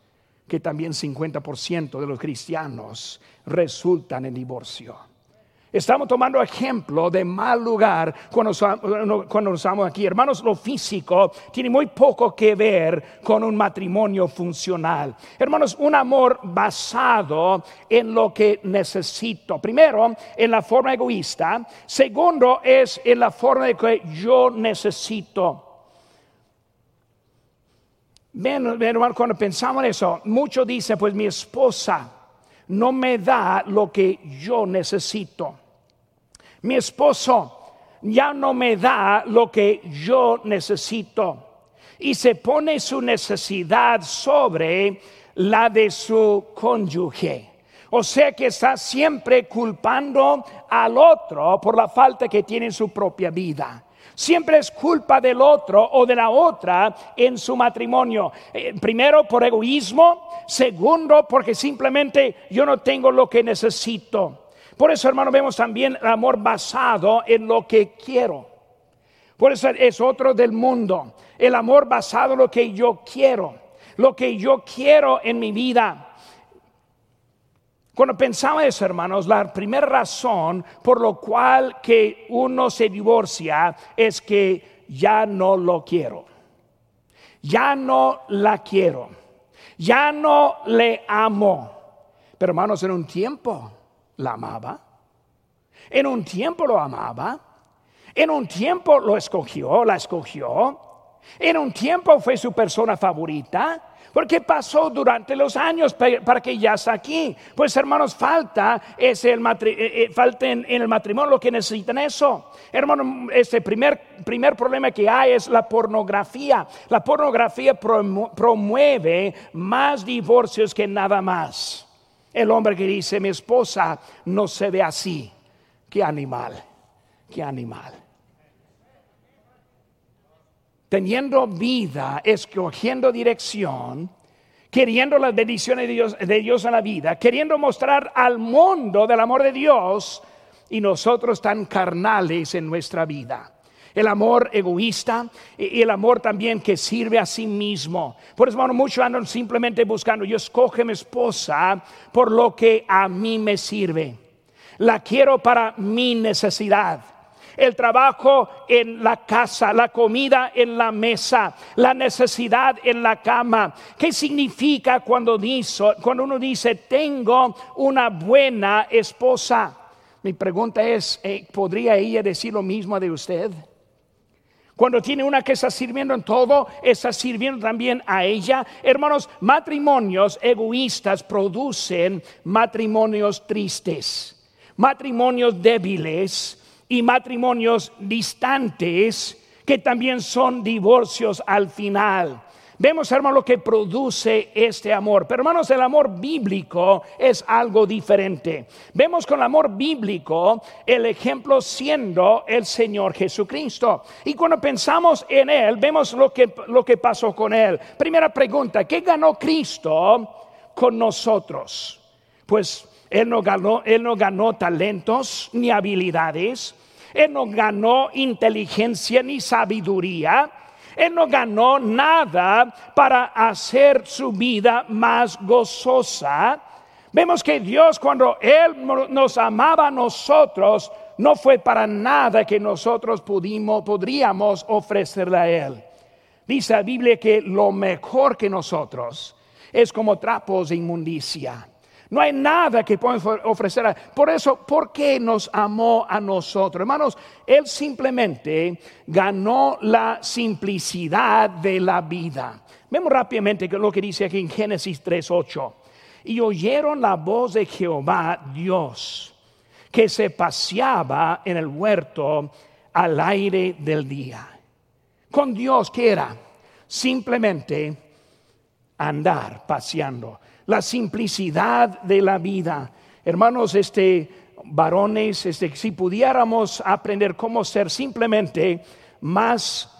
que 0.52 0.60
también 0.60 0.92
50% 0.92 1.98
de 1.98 2.06
los 2.06 2.18
cristianos 2.18 3.18
resultan 3.46 4.26
en 4.26 4.34
divorcio. 4.34 4.94
Estamos 5.72 6.06
tomando 6.06 6.42
ejemplo 6.42 7.08
de 7.08 7.24
mal 7.24 7.64
lugar 7.64 8.14
cuando, 8.30 8.52
cuando 9.26 9.54
estamos 9.54 9.88
aquí. 9.88 10.04
Hermanos, 10.04 10.44
lo 10.44 10.54
físico 10.54 11.32
tiene 11.50 11.70
muy 11.70 11.86
poco 11.86 12.36
que 12.36 12.54
ver 12.54 13.20
con 13.24 13.42
un 13.42 13.56
matrimonio 13.56 14.28
funcional. 14.28 15.16
Hermanos, 15.38 15.74
un 15.78 15.94
amor 15.94 16.38
basado 16.42 17.64
en 17.88 18.12
lo 18.12 18.34
que 18.34 18.60
necesito. 18.64 19.58
Primero, 19.58 20.14
en 20.36 20.50
la 20.50 20.60
forma 20.60 20.92
egoísta. 20.92 21.66
Segundo, 21.86 22.60
es 22.62 23.00
en 23.02 23.20
la 23.20 23.30
forma 23.30 23.64
de 23.64 23.74
que 23.74 24.02
yo 24.12 24.50
necesito. 24.50 25.71
Ven, 28.34 28.82
hermano, 28.82 29.14
cuando 29.14 29.34
pensamos 29.34 29.84
en 29.84 29.90
eso, 29.90 30.20
muchos 30.24 30.66
dicen, 30.66 30.96
pues 30.96 31.12
mi 31.12 31.26
esposa 31.26 32.10
no 32.68 32.90
me 32.90 33.18
da 33.18 33.62
lo 33.66 33.92
que 33.92 34.18
yo 34.40 34.64
necesito. 34.64 35.54
Mi 36.62 36.76
esposo 36.76 37.58
ya 38.02 38.32
no 38.32 38.54
me 38.54 38.76
da 38.76 39.24
lo 39.26 39.50
que 39.50 39.82
yo 39.84 40.40
necesito. 40.44 41.48
Y 41.98 42.14
se 42.14 42.34
pone 42.36 42.80
su 42.80 43.00
necesidad 43.02 44.00
sobre 44.02 45.00
la 45.34 45.68
de 45.68 45.90
su 45.90 46.46
cónyuge. 46.54 47.50
O 47.90 48.02
sea 48.02 48.32
que 48.32 48.46
está 48.46 48.76
siempre 48.78 49.46
culpando 49.46 50.42
al 50.70 50.96
otro 50.96 51.60
por 51.60 51.76
la 51.76 51.88
falta 51.88 52.26
que 52.26 52.42
tiene 52.42 52.66
en 52.66 52.72
su 52.72 52.88
propia 52.88 53.30
vida. 53.30 53.84
Siempre 54.14 54.58
es 54.58 54.70
culpa 54.70 55.20
del 55.20 55.40
otro 55.40 55.88
o 55.92 56.04
de 56.04 56.14
la 56.14 56.30
otra 56.30 56.94
en 57.16 57.38
su 57.38 57.56
matrimonio. 57.56 58.32
Eh, 58.52 58.74
primero 58.80 59.24
por 59.24 59.44
egoísmo, 59.44 60.28
segundo 60.46 61.26
porque 61.28 61.54
simplemente 61.54 62.36
yo 62.50 62.66
no 62.66 62.78
tengo 62.78 63.10
lo 63.10 63.28
que 63.28 63.42
necesito. 63.42 64.50
Por 64.76 64.90
eso, 64.90 65.08
hermano, 65.08 65.30
vemos 65.30 65.56
también 65.56 65.96
el 66.00 66.08
amor 66.08 66.38
basado 66.38 67.22
en 67.26 67.46
lo 67.46 67.66
que 67.66 67.92
quiero. 67.92 68.46
Por 69.36 69.52
eso 69.52 69.68
es 69.70 70.00
otro 70.00 70.34
del 70.34 70.52
mundo. 70.52 71.14
El 71.38 71.54
amor 71.54 71.88
basado 71.88 72.34
en 72.34 72.38
lo 72.40 72.50
que 72.50 72.72
yo 72.72 73.02
quiero. 73.10 73.54
Lo 73.96 74.14
que 74.14 74.36
yo 74.36 74.62
quiero 74.64 75.20
en 75.22 75.38
mi 75.38 75.52
vida. 75.52 76.11
Cuando 77.94 78.16
pensaba 78.16 78.64
eso, 78.64 78.86
hermanos, 78.86 79.26
la 79.26 79.52
primera 79.52 79.86
razón 79.86 80.64
por 80.82 81.00
lo 81.00 81.20
cual 81.20 81.80
que 81.82 82.26
uno 82.30 82.70
se 82.70 82.88
divorcia 82.88 83.76
es 83.96 84.22
que 84.22 84.84
ya 84.88 85.26
no 85.26 85.56
lo 85.56 85.84
quiero. 85.84 86.24
Ya 87.42 87.76
no 87.76 88.22
la 88.28 88.58
quiero. 88.58 89.10
Ya 89.76 90.10
no 90.10 90.58
le 90.66 91.04
amo. 91.06 91.70
Pero 92.38 92.50
hermanos, 92.52 92.82
en 92.82 92.92
un 92.92 93.06
tiempo 93.06 93.70
la 94.16 94.32
amaba. 94.32 94.80
En 95.90 96.06
un 96.06 96.24
tiempo 96.24 96.66
lo 96.66 96.78
amaba. 96.78 97.38
En 98.14 98.30
un 98.30 98.46
tiempo 98.46 98.98
lo 99.00 99.16
escogió, 99.16 99.84
la 99.84 99.96
escogió. 99.96 100.78
En 101.38 101.56
un 101.56 101.72
tiempo 101.72 102.18
fue 102.20 102.36
su 102.36 102.52
persona 102.52 102.96
favorita. 102.96 103.91
Porque 104.12 104.42
pasó 104.42 104.90
durante 104.90 105.34
los 105.34 105.56
años 105.56 105.94
para 105.94 106.40
que 106.40 106.58
ya 106.58 106.74
está 106.74 106.92
aquí. 106.92 107.34
Pues 107.54 107.76
hermanos, 107.76 108.14
falta, 108.14 108.80
es 108.96 109.24
el 109.24 109.40
eh, 109.40 109.54
eh, 110.04 110.10
falta 110.12 110.46
en, 110.46 110.66
el 110.68 110.86
matrimonio 110.86 111.30
lo 111.30 111.40
que 111.40 111.50
necesitan 111.50 111.98
eso. 111.98 112.50
Hermano, 112.70 113.28
este 113.32 113.60
primer, 113.62 114.18
primer 114.24 114.54
problema 114.54 114.90
que 114.90 115.08
hay 115.08 115.32
es 115.32 115.48
la 115.48 115.66
pornografía. 115.66 116.66
La 116.88 117.02
pornografía 117.02 117.74
promueve 117.74 119.34
más 119.54 120.04
divorcios 120.04 120.74
que 120.74 120.86
nada 120.86 121.22
más. 121.22 121.88
El 122.32 122.50
hombre 122.50 122.76
que 122.76 122.86
dice, 122.86 123.18
mi 123.18 123.30
esposa 123.30 123.98
no 124.26 124.46
se 124.46 124.70
ve 124.70 124.82
así. 124.82 125.32
Qué 125.88 126.02
animal, 126.02 126.62
qué 127.30 127.42
animal 127.42 128.02
teniendo 130.92 131.46
vida, 131.46 132.20
escogiendo 132.22 133.10
dirección, 133.10 134.10
queriendo 134.70 135.16
las 135.16 135.34
bendiciones 135.34 135.88
de 135.88 135.94
Dios, 135.94 136.18
de 136.18 136.36
en 136.36 136.70
la 136.70 136.82
vida, 136.82 137.18
queriendo 137.18 137.56
mostrar 137.56 138.12
al 138.14 138.36
mundo 138.36 139.06
del 139.06 139.18
amor 139.20 139.42
de 139.42 139.52
Dios 139.52 140.22
y 140.68 140.82
nosotros 140.82 141.40
tan 141.40 141.64
carnales 141.64 142.54
en 142.56 142.66
nuestra 142.66 143.06
vida. 143.06 143.54
El 143.94 144.06
amor 144.06 144.50
egoísta 144.52 145.30
y 145.56 145.80
el 145.80 145.88
amor 145.88 146.20
también 146.20 146.60
que 146.60 146.76
sirve 146.76 147.18
a 147.18 147.24
sí 147.24 147.46
mismo. 147.46 148.14
Por 148.36 148.50
eso, 148.50 148.58
muchos 148.74 149.02
andan 149.02 149.26
simplemente 149.26 149.84
buscando, 149.84 150.26
yo 150.26 150.36
escoge 150.36 150.84
mi 150.84 150.92
esposa 150.92 151.82
por 152.12 152.30
lo 152.30 152.54
que 152.54 152.84
a 152.86 153.08
mí 153.08 153.38
me 153.38 153.56
sirve. 153.56 154.18
La 154.76 155.00
quiero 155.00 155.38
para 155.38 155.72
mi 155.78 156.14
necesidad 156.16 157.11
el 157.56 157.74
trabajo 157.76 158.48
en 158.68 159.02
la 159.02 159.24
casa, 159.24 159.72
la 159.72 159.88
comida 159.88 160.52
en 160.54 160.76
la 160.76 160.92
mesa, 160.92 161.54
la 161.76 161.94
necesidad 161.94 162.76
en 162.82 163.02
la 163.02 163.20
cama. 163.20 163.74
¿Qué 163.96 164.12
significa 164.12 165.00
cuando, 165.00 165.38
cuando 166.00 166.24
uno 166.24 166.38
dice, 166.38 166.74
tengo 166.74 167.54
una 167.76 168.08
buena 168.08 168.86
esposa? 168.90 169.78
Mi 170.22 170.32
pregunta 170.32 170.82
es, 170.82 171.20
eh, 171.22 171.46
¿podría 171.52 171.96
ella 171.96 172.22
decir 172.22 172.52
lo 172.52 172.62
mismo 172.62 172.98
de 173.00 173.10
usted? 173.10 173.50
Cuando 174.76 175.02
tiene 175.02 175.22
una 175.22 175.42
que 175.42 175.52
está 175.52 175.70
sirviendo 175.70 176.14
en 176.14 176.22
todo, 176.22 176.66
está 176.82 177.12
sirviendo 177.12 177.60
también 177.60 178.02
a 178.06 178.24
ella. 178.24 178.66
Hermanos, 178.82 179.28
matrimonios 179.40 180.38
egoístas 180.40 181.22
producen 181.22 182.22
matrimonios 182.44 183.46
tristes, 183.46 184.42
matrimonios 184.76 185.60
débiles, 185.60 186.61
y 186.92 187.02
matrimonios 187.02 187.90
distantes 187.98 189.42
que 189.64 189.78
también 189.78 190.20
son 190.20 190.62
divorcios 190.62 191.42
al 191.46 191.70
final. 191.70 192.42
Vemos, 192.76 193.10
hermano, 193.10 193.36
lo 193.36 193.44
que 193.46 193.56
produce 193.56 194.50
este 194.54 194.92
amor. 194.92 195.26
Pero, 195.26 195.40
hermanos, 195.40 195.70
el 195.70 195.80
amor 195.80 196.20
bíblico 196.20 197.02
es 197.18 197.42
algo 197.48 197.86
diferente. 197.86 198.66
Vemos 198.92 199.26
con 199.26 199.38
el 199.38 199.44
amor 199.44 199.74
bíblico 199.74 200.62
el 200.84 201.06
ejemplo 201.06 201.62
siendo 201.62 202.44
el 202.46 202.66
Señor 202.66 203.14
Jesucristo. 203.14 204.02
Y 204.26 204.34
cuando 204.34 204.60
pensamos 204.60 205.24
en 205.30 205.48
Él, 205.48 205.76
vemos 205.78 206.12
lo 206.12 206.30
que, 206.30 206.52
lo 206.66 206.84
que 206.84 206.98
pasó 206.98 207.34
con 207.34 207.54
Él. 207.54 207.80
Primera 207.96 208.28
pregunta, 208.30 208.84
¿qué 208.84 209.00
ganó 209.00 209.38
Cristo 209.38 210.28
con 210.74 210.98
nosotros? 210.98 211.98
Pues 212.44 212.86
Él 213.08 213.30
no 213.30 213.40
ganó, 213.40 213.80
él 213.82 214.02
no 214.02 214.14
ganó 214.14 214.52
talentos 214.56 215.48
ni 215.54 215.70
habilidades. 215.70 216.74
Él 217.14 217.32
no 217.32 217.46
ganó 217.46 218.08
inteligencia 218.12 219.22
ni 219.22 219.40
sabiduría. 219.40 220.50
Él 220.96 221.14
no 221.14 221.26
ganó 221.26 221.78
nada 221.78 222.74
para 222.94 223.24
hacer 223.26 224.06
su 224.06 224.32
vida 224.32 224.84
más 224.88 225.38
gozosa. 225.40 226.60
Vemos 227.12 227.42
que 227.42 227.60
Dios 227.60 227.98
cuando 227.98 228.38
Él 228.40 228.74
nos 229.10 229.36
amaba 229.36 229.88
a 229.88 229.90
nosotros, 229.90 230.90
no 231.18 231.36
fue 231.36 231.58
para 231.58 231.86
nada 231.86 232.44
que 232.44 232.58
nosotros 232.58 233.20
pudimos, 233.20 233.82
podríamos 233.84 234.64
ofrecerle 234.68 235.36
a 235.36 235.48
Él. 235.48 235.84
Dice 236.46 236.72
la 236.72 236.82
Biblia 236.82 237.18
que 237.18 237.40
lo 237.40 237.70
mejor 237.70 238.36
que 238.36 238.48
nosotros 238.48 239.36
es 239.72 239.92
como 239.92 240.18
trapos 240.18 240.70
de 240.70 240.76
inmundicia. 240.76 241.68
No 242.12 242.20
hay 242.20 242.30
nada 242.30 242.84
que 242.84 242.98
pueda 242.98 243.16
ofrecer. 243.44 243.96
Por 244.14 244.28
eso, 244.28 244.56
¿por 244.66 244.92
qué 244.92 245.18
nos 245.18 245.48
amó 245.50 246.04
a 246.06 246.20
nosotros? 246.20 246.82
Hermanos, 246.82 247.16
Él 247.46 247.66
simplemente 247.66 248.78
ganó 249.06 249.78
la 249.80 250.18
simplicidad 250.22 251.48
de 251.48 251.80
la 251.80 252.02
vida. 252.02 252.64
Vemos 252.90 253.10
rápidamente 253.10 253.66
lo 253.66 253.90
que 253.90 254.02
dice 254.02 254.26
aquí 254.26 254.40
en 254.40 254.50
Génesis 254.50 255.02
3.8. 255.02 255.72
Y 256.24 256.38
oyeron 256.38 257.00
la 257.00 257.14
voz 257.16 257.54
de 257.54 257.64
Jehová 257.64 258.42
Dios, 258.52 259.34
que 259.90 260.06
se 260.06 260.28
paseaba 260.28 261.40
en 261.46 261.56
el 261.56 261.66
huerto 261.66 262.50
al 262.92 263.18
aire 263.20 263.76
del 263.78 264.06
día. 264.06 264.60
Con 265.30 265.54
Dios, 265.54 265.90
¿qué 265.90 266.12
era? 266.12 266.36
Simplemente 266.86 267.96
andar 268.98 269.66
paseando 269.66 270.38
la 270.72 270.80
simplicidad 270.80 272.00
de 272.00 272.22
la 272.22 272.38
vida. 272.38 272.90
Hermanos, 273.22 273.74
este 273.74 274.54
varones, 274.64 275.44
este, 275.44 275.76
si 275.76 275.90
pudiéramos 275.90 276.82
aprender 276.82 277.36
cómo 277.36 277.62
ser 277.62 277.90
simplemente 277.90 278.82
más 279.20 279.90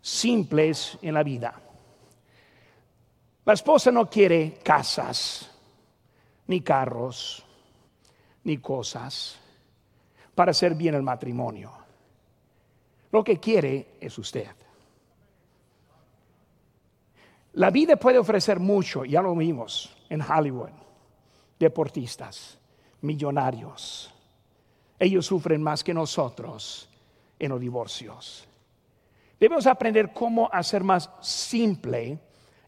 simples 0.00 0.96
en 1.02 1.12
la 1.12 1.22
vida. 1.22 1.60
La 3.44 3.52
esposa 3.52 3.92
no 3.92 4.08
quiere 4.08 4.54
casas, 4.64 5.50
ni 6.46 6.62
carros, 6.62 7.44
ni 8.44 8.56
cosas 8.56 9.38
para 10.34 10.52
hacer 10.52 10.74
bien 10.74 10.94
el 10.94 11.02
matrimonio. 11.02 11.70
Lo 13.12 13.22
que 13.22 13.38
quiere 13.38 13.98
es 14.00 14.16
usted. 14.16 14.48
La 17.52 17.68
vida 17.68 17.96
puede 17.96 18.16
ofrecer 18.18 18.58
mucho, 18.58 19.04
ya 19.04 19.20
lo 19.20 19.36
vimos 19.36 19.94
en 20.08 20.22
Hollywood. 20.22 20.70
Deportistas, 21.58 22.58
millonarios. 23.02 24.12
Ellos 24.98 25.26
sufren 25.26 25.62
más 25.62 25.84
que 25.84 25.94
nosotros 25.94 26.88
en 27.38 27.50
los 27.50 27.60
divorcios. 27.60 28.46
Debemos 29.38 29.66
aprender 29.66 30.12
cómo 30.12 30.48
hacer 30.52 30.82
más 30.82 31.10
simple 31.20 32.18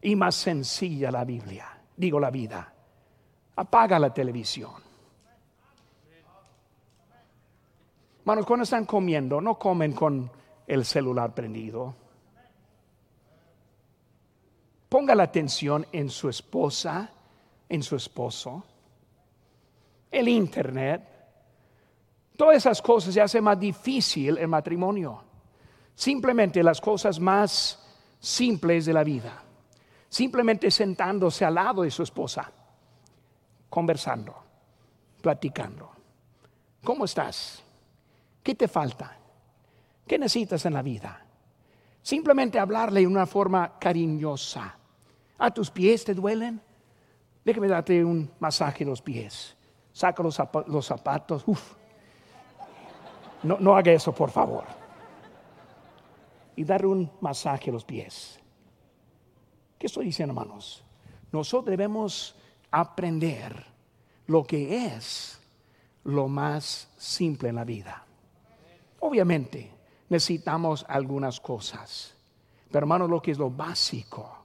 y 0.01 0.15
más 0.15 0.35
sencilla 0.35 1.11
la 1.11 1.25
Biblia, 1.25 1.67
digo 1.95 2.19
la 2.19 2.31
vida. 2.31 2.73
Apaga 3.55 3.99
la 3.99 4.13
televisión. 4.13 4.71
Manos, 8.23 8.45
cuando 8.45 8.63
están 8.63 8.85
comiendo, 8.85 9.41
no 9.41 9.57
comen 9.57 9.93
con 9.93 10.31
el 10.67 10.85
celular 10.85 11.33
prendido. 11.33 11.95
Ponga 14.87 15.15
la 15.15 15.23
atención 15.23 15.85
en 15.91 16.09
su 16.09 16.29
esposa, 16.29 17.09
en 17.71 17.81
su 17.81 17.95
esposo. 17.95 18.65
el 20.11 20.27
internet, 20.27 21.01
todas 22.35 22.57
esas 22.57 22.81
cosas 22.81 23.13
se 23.13 23.21
hacen 23.21 23.45
más 23.45 23.57
difícil 23.57 24.37
el 24.37 24.49
matrimonio. 24.49 25.23
Simplemente 25.95 26.61
las 26.61 26.81
cosas 26.81 27.17
más 27.17 27.79
simples 28.19 28.85
de 28.85 28.93
la 28.93 29.05
vida. 29.05 29.41
Simplemente 30.09 30.69
sentándose 30.69 31.45
al 31.45 31.55
lado 31.55 31.83
de 31.83 31.91
su 31.91 32.03
esposa, 32.03 32.51
conversando, 33.69 34.35
platicando. 35.21 35.91
¿Cómo 36.83 37.05
estás? 37.05 37.63
¿Qué 38.43 38.53
te 38.53 38.67
falta? 38.67 39.17
¿Qué 40.05 40.19
necesitas 40.19 40.65
en 40.65 40.73
la 40.73 40.81
vida? 40.81 41.25
Simplemente 42.01 42.59
hablarle 42.59 42.99
de 42.99 43.07
una 43.07 43.25
forma 43.25 43.79
cariñosa. 43.79 44.77
¿A 45.37 45.51
tus 45.51 45.71
pies 45.71 46.03
te 46.03 46.13
duelen? 46.13 46.61
Déjame 47.43 47.67
darte 47.67 48.03
un 48.05 48.31
masaje 48.39 48.85
de 48.85 48.91
los 48.91 49.01
pies. 49.01 49.55
Saca 49.91 50.23
los, 50.23 50.35
zapatos. 50.85 51.43
Uf. 51.45 51.73
No, 53.43 53.57
no 53.59 53.75
haga 53.75 53.91
eso, 53.91 54.13
por 54.13 54.29
favor. 54.29 54.65
Y 56.55 56.63
darle 56.63 56.87
un 56.87 57.11
masaje 57.19 57.69
a 57.69 57.73
los 57.73 57.83
pies. 57.83 58.39
¿Qué 59.79 59.87
estoy 59.87 60.05
diciendo, 60.05 60.33
hermanos? 60.33 60.83
Nosotros 61.31 61.71
debemos 61.71 62.35
aprender 62.69 63.65
lo 64.27 64.43
que 64.43 64.85
es 64.85 65.41
lo 66.03 66.27
más 66.27 66.89
simple 66.97 67.49
en 67.49 67.55
la 67.55 67.63
vida. 67.63 68.05
Obviamente 68.99 69.71
necesitamos 70.09 70.85
algunas 70.87 71.39
cosas, 71.39 72.15
pero 72.69 72.83
hermanos, 72.83 73.09
lo 73.09 73.21
que 73.21 73.31
es 73.31 73.37
lo 73.37 73.49
básico 73.49 74.40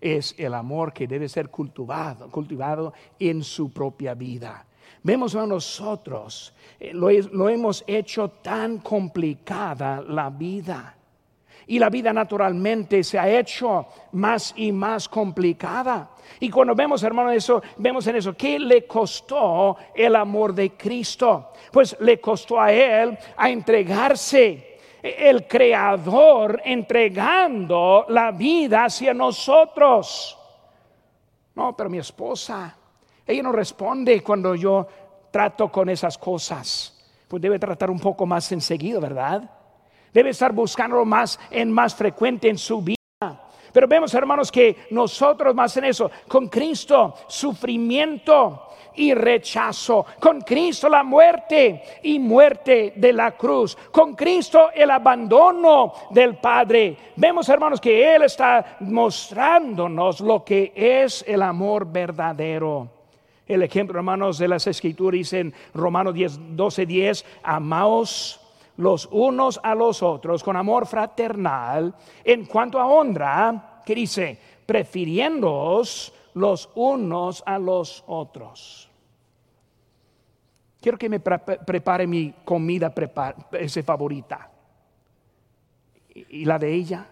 es 0.00 0.34
el 0.38 0.54
amor 0.54 0.92
que 0.92 1.06
debe 1.06 1.28
ser 1.28 1.48
cultivado, 1.48 2.30
cultivado 2.30 2.92
en 3.18 3.42
su 3.42 3.72
propia 3.72 4.14
vida. 4.14 4.66
Vemos 5.02 5.34
a 5.34 5.46
nosotros, 5.46 6.54
eh, 6.78 6.92
lo, 6.92 7.48
hemos 7.48 7.84
hecho 7.86 8.28
tan 8.28 8.78
complicada 8.78 10.02
la 10.02 10.28
vida 10.28 10.96
y 11.66 11.78
la 11.78 11.88
vida 11.88 12.12
naturalmente 12.12 13.02
se 13.04 13.18
ha 13.18 13.28
hecho 13.28 13.86
más 14.12 14.52
y 14.56 14.72
más 14.72 15.08
complicada. 15.08 16.10
Y 16.40 16.50
cuando 16.50 16.74
vemos, 16.74 17.02
hermano, 17.02 17.30
eso, 17.30 17.62
vemos 17.78 18.06
en 18.08 18.16
eso, 18.16 18.36
¿qué 18.36 18.58
le 18.58 18.86
costó 18.86 19.76
el 19.94 20.16
amor 20.16 20.54
de 20.54 20.72
Cristo? 20.72 21.52
Pues 21.70 21.96
le 22.00 22.20
costó 22.20 22.60
a 22.60 22.72
Él 22.72 23.16
a 23.36 23.48
entregarse 23.48 24.69
el 25.02 25.46
creador 25.46 26.60
entregando 26.64 28.06
la 28.08 28.30
vida 28.30 28.84
hacia 28.84 29.14
nosotros. 29.14 30.38
No, 31.54 31.76
pero 31.76 31.90
mi 31.90 31.98
esposa, 31.98 32.76
ella 33.26 33.42
no 33.42 33.52
responde 33.52 34.22
cuando 34.22 34.54
yo 34.54 34.86
trato 35.30 35.70
con 35.70 35.88
esas 35.88 36.18
cosas. 36.18 36.96
Pues 37.28 37.42
debe 37.42 37.58
tratar 37.58 37.90
un 37.90 38.00
poco 38.00 38.26
más 38.26 38.50
enseguida, 38.52 38.98
¿verdad? 38.98 39.48
Debe 40.12 40.30
estar 40.30 40.52
buscando 40.52 41.04
más 41.04 41.38
en 41.50 41.70
más 41.70 41.94
frecuente 41.94 42.48
en 42.48 42.58
su 42.58 42.82
vida. 42.82 42.96
Pero 43.72 43.86
vemos, 43.86 44.12
hermanos, 44.14 44.50
que 44.50 44.86
nosotros 44.90 45.54
más 45.54 45.76
en 45.76 45.84
eso, 45.84 46.10
con 46.26 46.48
Cristo, 46.48 47.14
sufrimiento 47.28 48.69
y 48.94 49.14
rechazo, 49.14 50.06
con 50.18 50.40
Cristo 50.40 50.88
la 50.88 51.02
muerte 51.02 51.82
y 52.02 52.18
muerte 52.18 52.92
de 52.96 53.12
la 53.12 53.32
cruz, 53.32 53.76
con 53.90 54.14
Cristo 54.14 54.70
el 54.74 54.90
abandono 54.90 55.92
del 56.10 56.36
Padre. 56.36 56.96
Vemos, 57.16 57.48
hermanos, 57.48 57.80
que 57.80 58.14
Él 58.14 58.22
está 58.22 58.78
mostrándonos 58.80 60.20
lo 60.20 60.44
que 60.44 60.72
es 60.74 61.24
el 61.26 61.42
amor 61.42 61.90
verdadero. 61.90 62.88
El 63.46 63.62
ejemplo, 63.62 63.98
hermanos, 63.98 64.38
de 64.38 64.46
las 64.46 64.66
escrituras 64.66 65.32
en 65.32 65.52
Romanos 65.74 66.14
10, 66.14 66.56
12, 66.56 66.86
10, 66.86 67.24
amaos 67.42 68.40
los 68.76 69.08
unos 69.10 69.60
a 69.62 69.74
los 69.74 70.02
otros 70.02 70.42
con 70.42 70.56
amor 70.56 70.86
fraternal 70.86 71.94
en 72.24 72.46
cuanto 72.46 72.78
a 72.78 72.86
honra, 72.86 73.82
que 73.84 73.94
dice, 73.94 74.38
prefiriéndoos 74.64 76.12
los 76.34 76.70
unos 76.74 77.42
a 77.46 77.58
los 77.58 78.04
otros. 78.06 78.90
Quiero 80.80 80.96
que 80.96 81.08
me 81.08 81.20
prepare 81.20 82.06
mi 82.06 82.32
comida 82.44 82.92
ese 83.52 83.82
favorita. 83.82 84.50
¿Y 86.14 86.44
la 86.44 86.58
de 86.58 86.74
ella? 86.74 87.06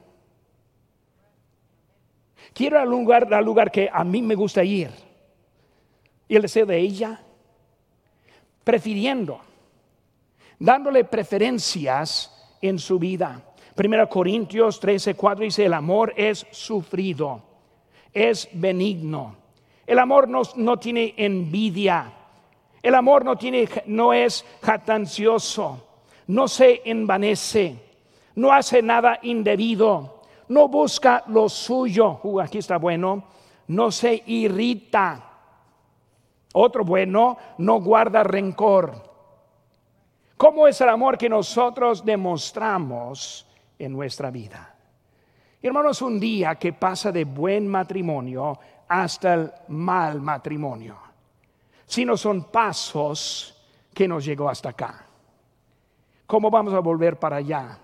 Quiero 2.54 2.80
al 2.80 2.88
lugar, 2.88 3.32
al 3.32 3.44
lugar 3.44 3.70
que 3.70 3.90
a 3.92 4.04
mí 4.04 4.22
me 4.22 4.34
gusta 4.34 4.64
ir. 4.64 4.90
Y 6.26 6.36
el 6.36 6.42
deseo 6.42 6.66
de 6.66 6.78
ella, 6.78 7.20
prefiriendo 8.64 9.40
dándole 10.58 11.04
preferencias 11.04 12.56
en 12.60 12.78
su 12.78 12.98
vida. 12.98 13.42
Primero 13.74 14.08
Corintios 14.08 14.80
13, 14.80 15.14
4 15.14 15.44
dice, 15.44 15.66
el 15.66 15.74
amor 15.74 16.12
es 16.16 16.46
sufrido, 16.50 17.42
es 18.12 18.48
benigno. 18.52 19.36
El 19.86 19.98
amor 19.98 20.28
no, 20.28 20.42
no 20.56 20.78
tiene 20.78 21.14
envidia. 21.16 22.12
El 22.82 22.94
amor 22.94 23.24
no, 23.24 23.36
tiene, 23.36 23.68
no 23.86 24.12
es 24.12 24.44
jatancioso, 24.62 25.84
no 26.28 26.46
se 26.46 26.82
envanece, 26.84 27.76
no 28.36 28.52
hace 28.52 28.82
nada 28.82 29.18
indebido, 29.22 30.22
no 30.48 30.68
busca 30.68 31.24
lo 31.26 31.48
suyo. 31.48 32.20
Uh, 32.22 32.40
aquí 32.40 32.58
está 32.58 32.76
bueno, 32.78 33.24
no 33.66 33.90
se 33.90 34.22
irrita. 34.26 35.24
Otro 36.52 36.84
bueno, 36.84 37.36
no 37.58 37.80
guarda 37.80 38.22
rencor 38.22 39.08
¿Cómo 40.38 40.68
es 40.68 40.80
el 40.80 40.88
amor 40.88 41.18
que 41.18 41.28
nosotros 41.28 42.04
demostramos 42.04 43.44
en 43.76 43.92
nuestra 43.92 44.30
vida? 44.30 44.72
Hermanos, 45.60 46.02
un 46.02 46.20
día 46.20 46.54
que 46.54 46.72
pasa 46.72 47.10
de 47.10 47.24
buen 47.24 47.66
matrimonio 47.66 48.58
hasta 48.88 49.34
el 49.34 49.52
mal 49.68 50.20
matrimonio, 50.20 50.96
sino 51.86 52.16
son 52.16 52.44
pasos 52.44 53.54
que 53.92 54.06
nos 54.06 54.24
llegó 54.24 54.48
hasta 54.48 54.70
acá. 54.70 55.06
¿Cómo 56.26 56.50
vamos 56.50 56.74
a 56.74 56.80
volver 56.80 57.18
para 57.18 57.36
allá? 57.36 57.78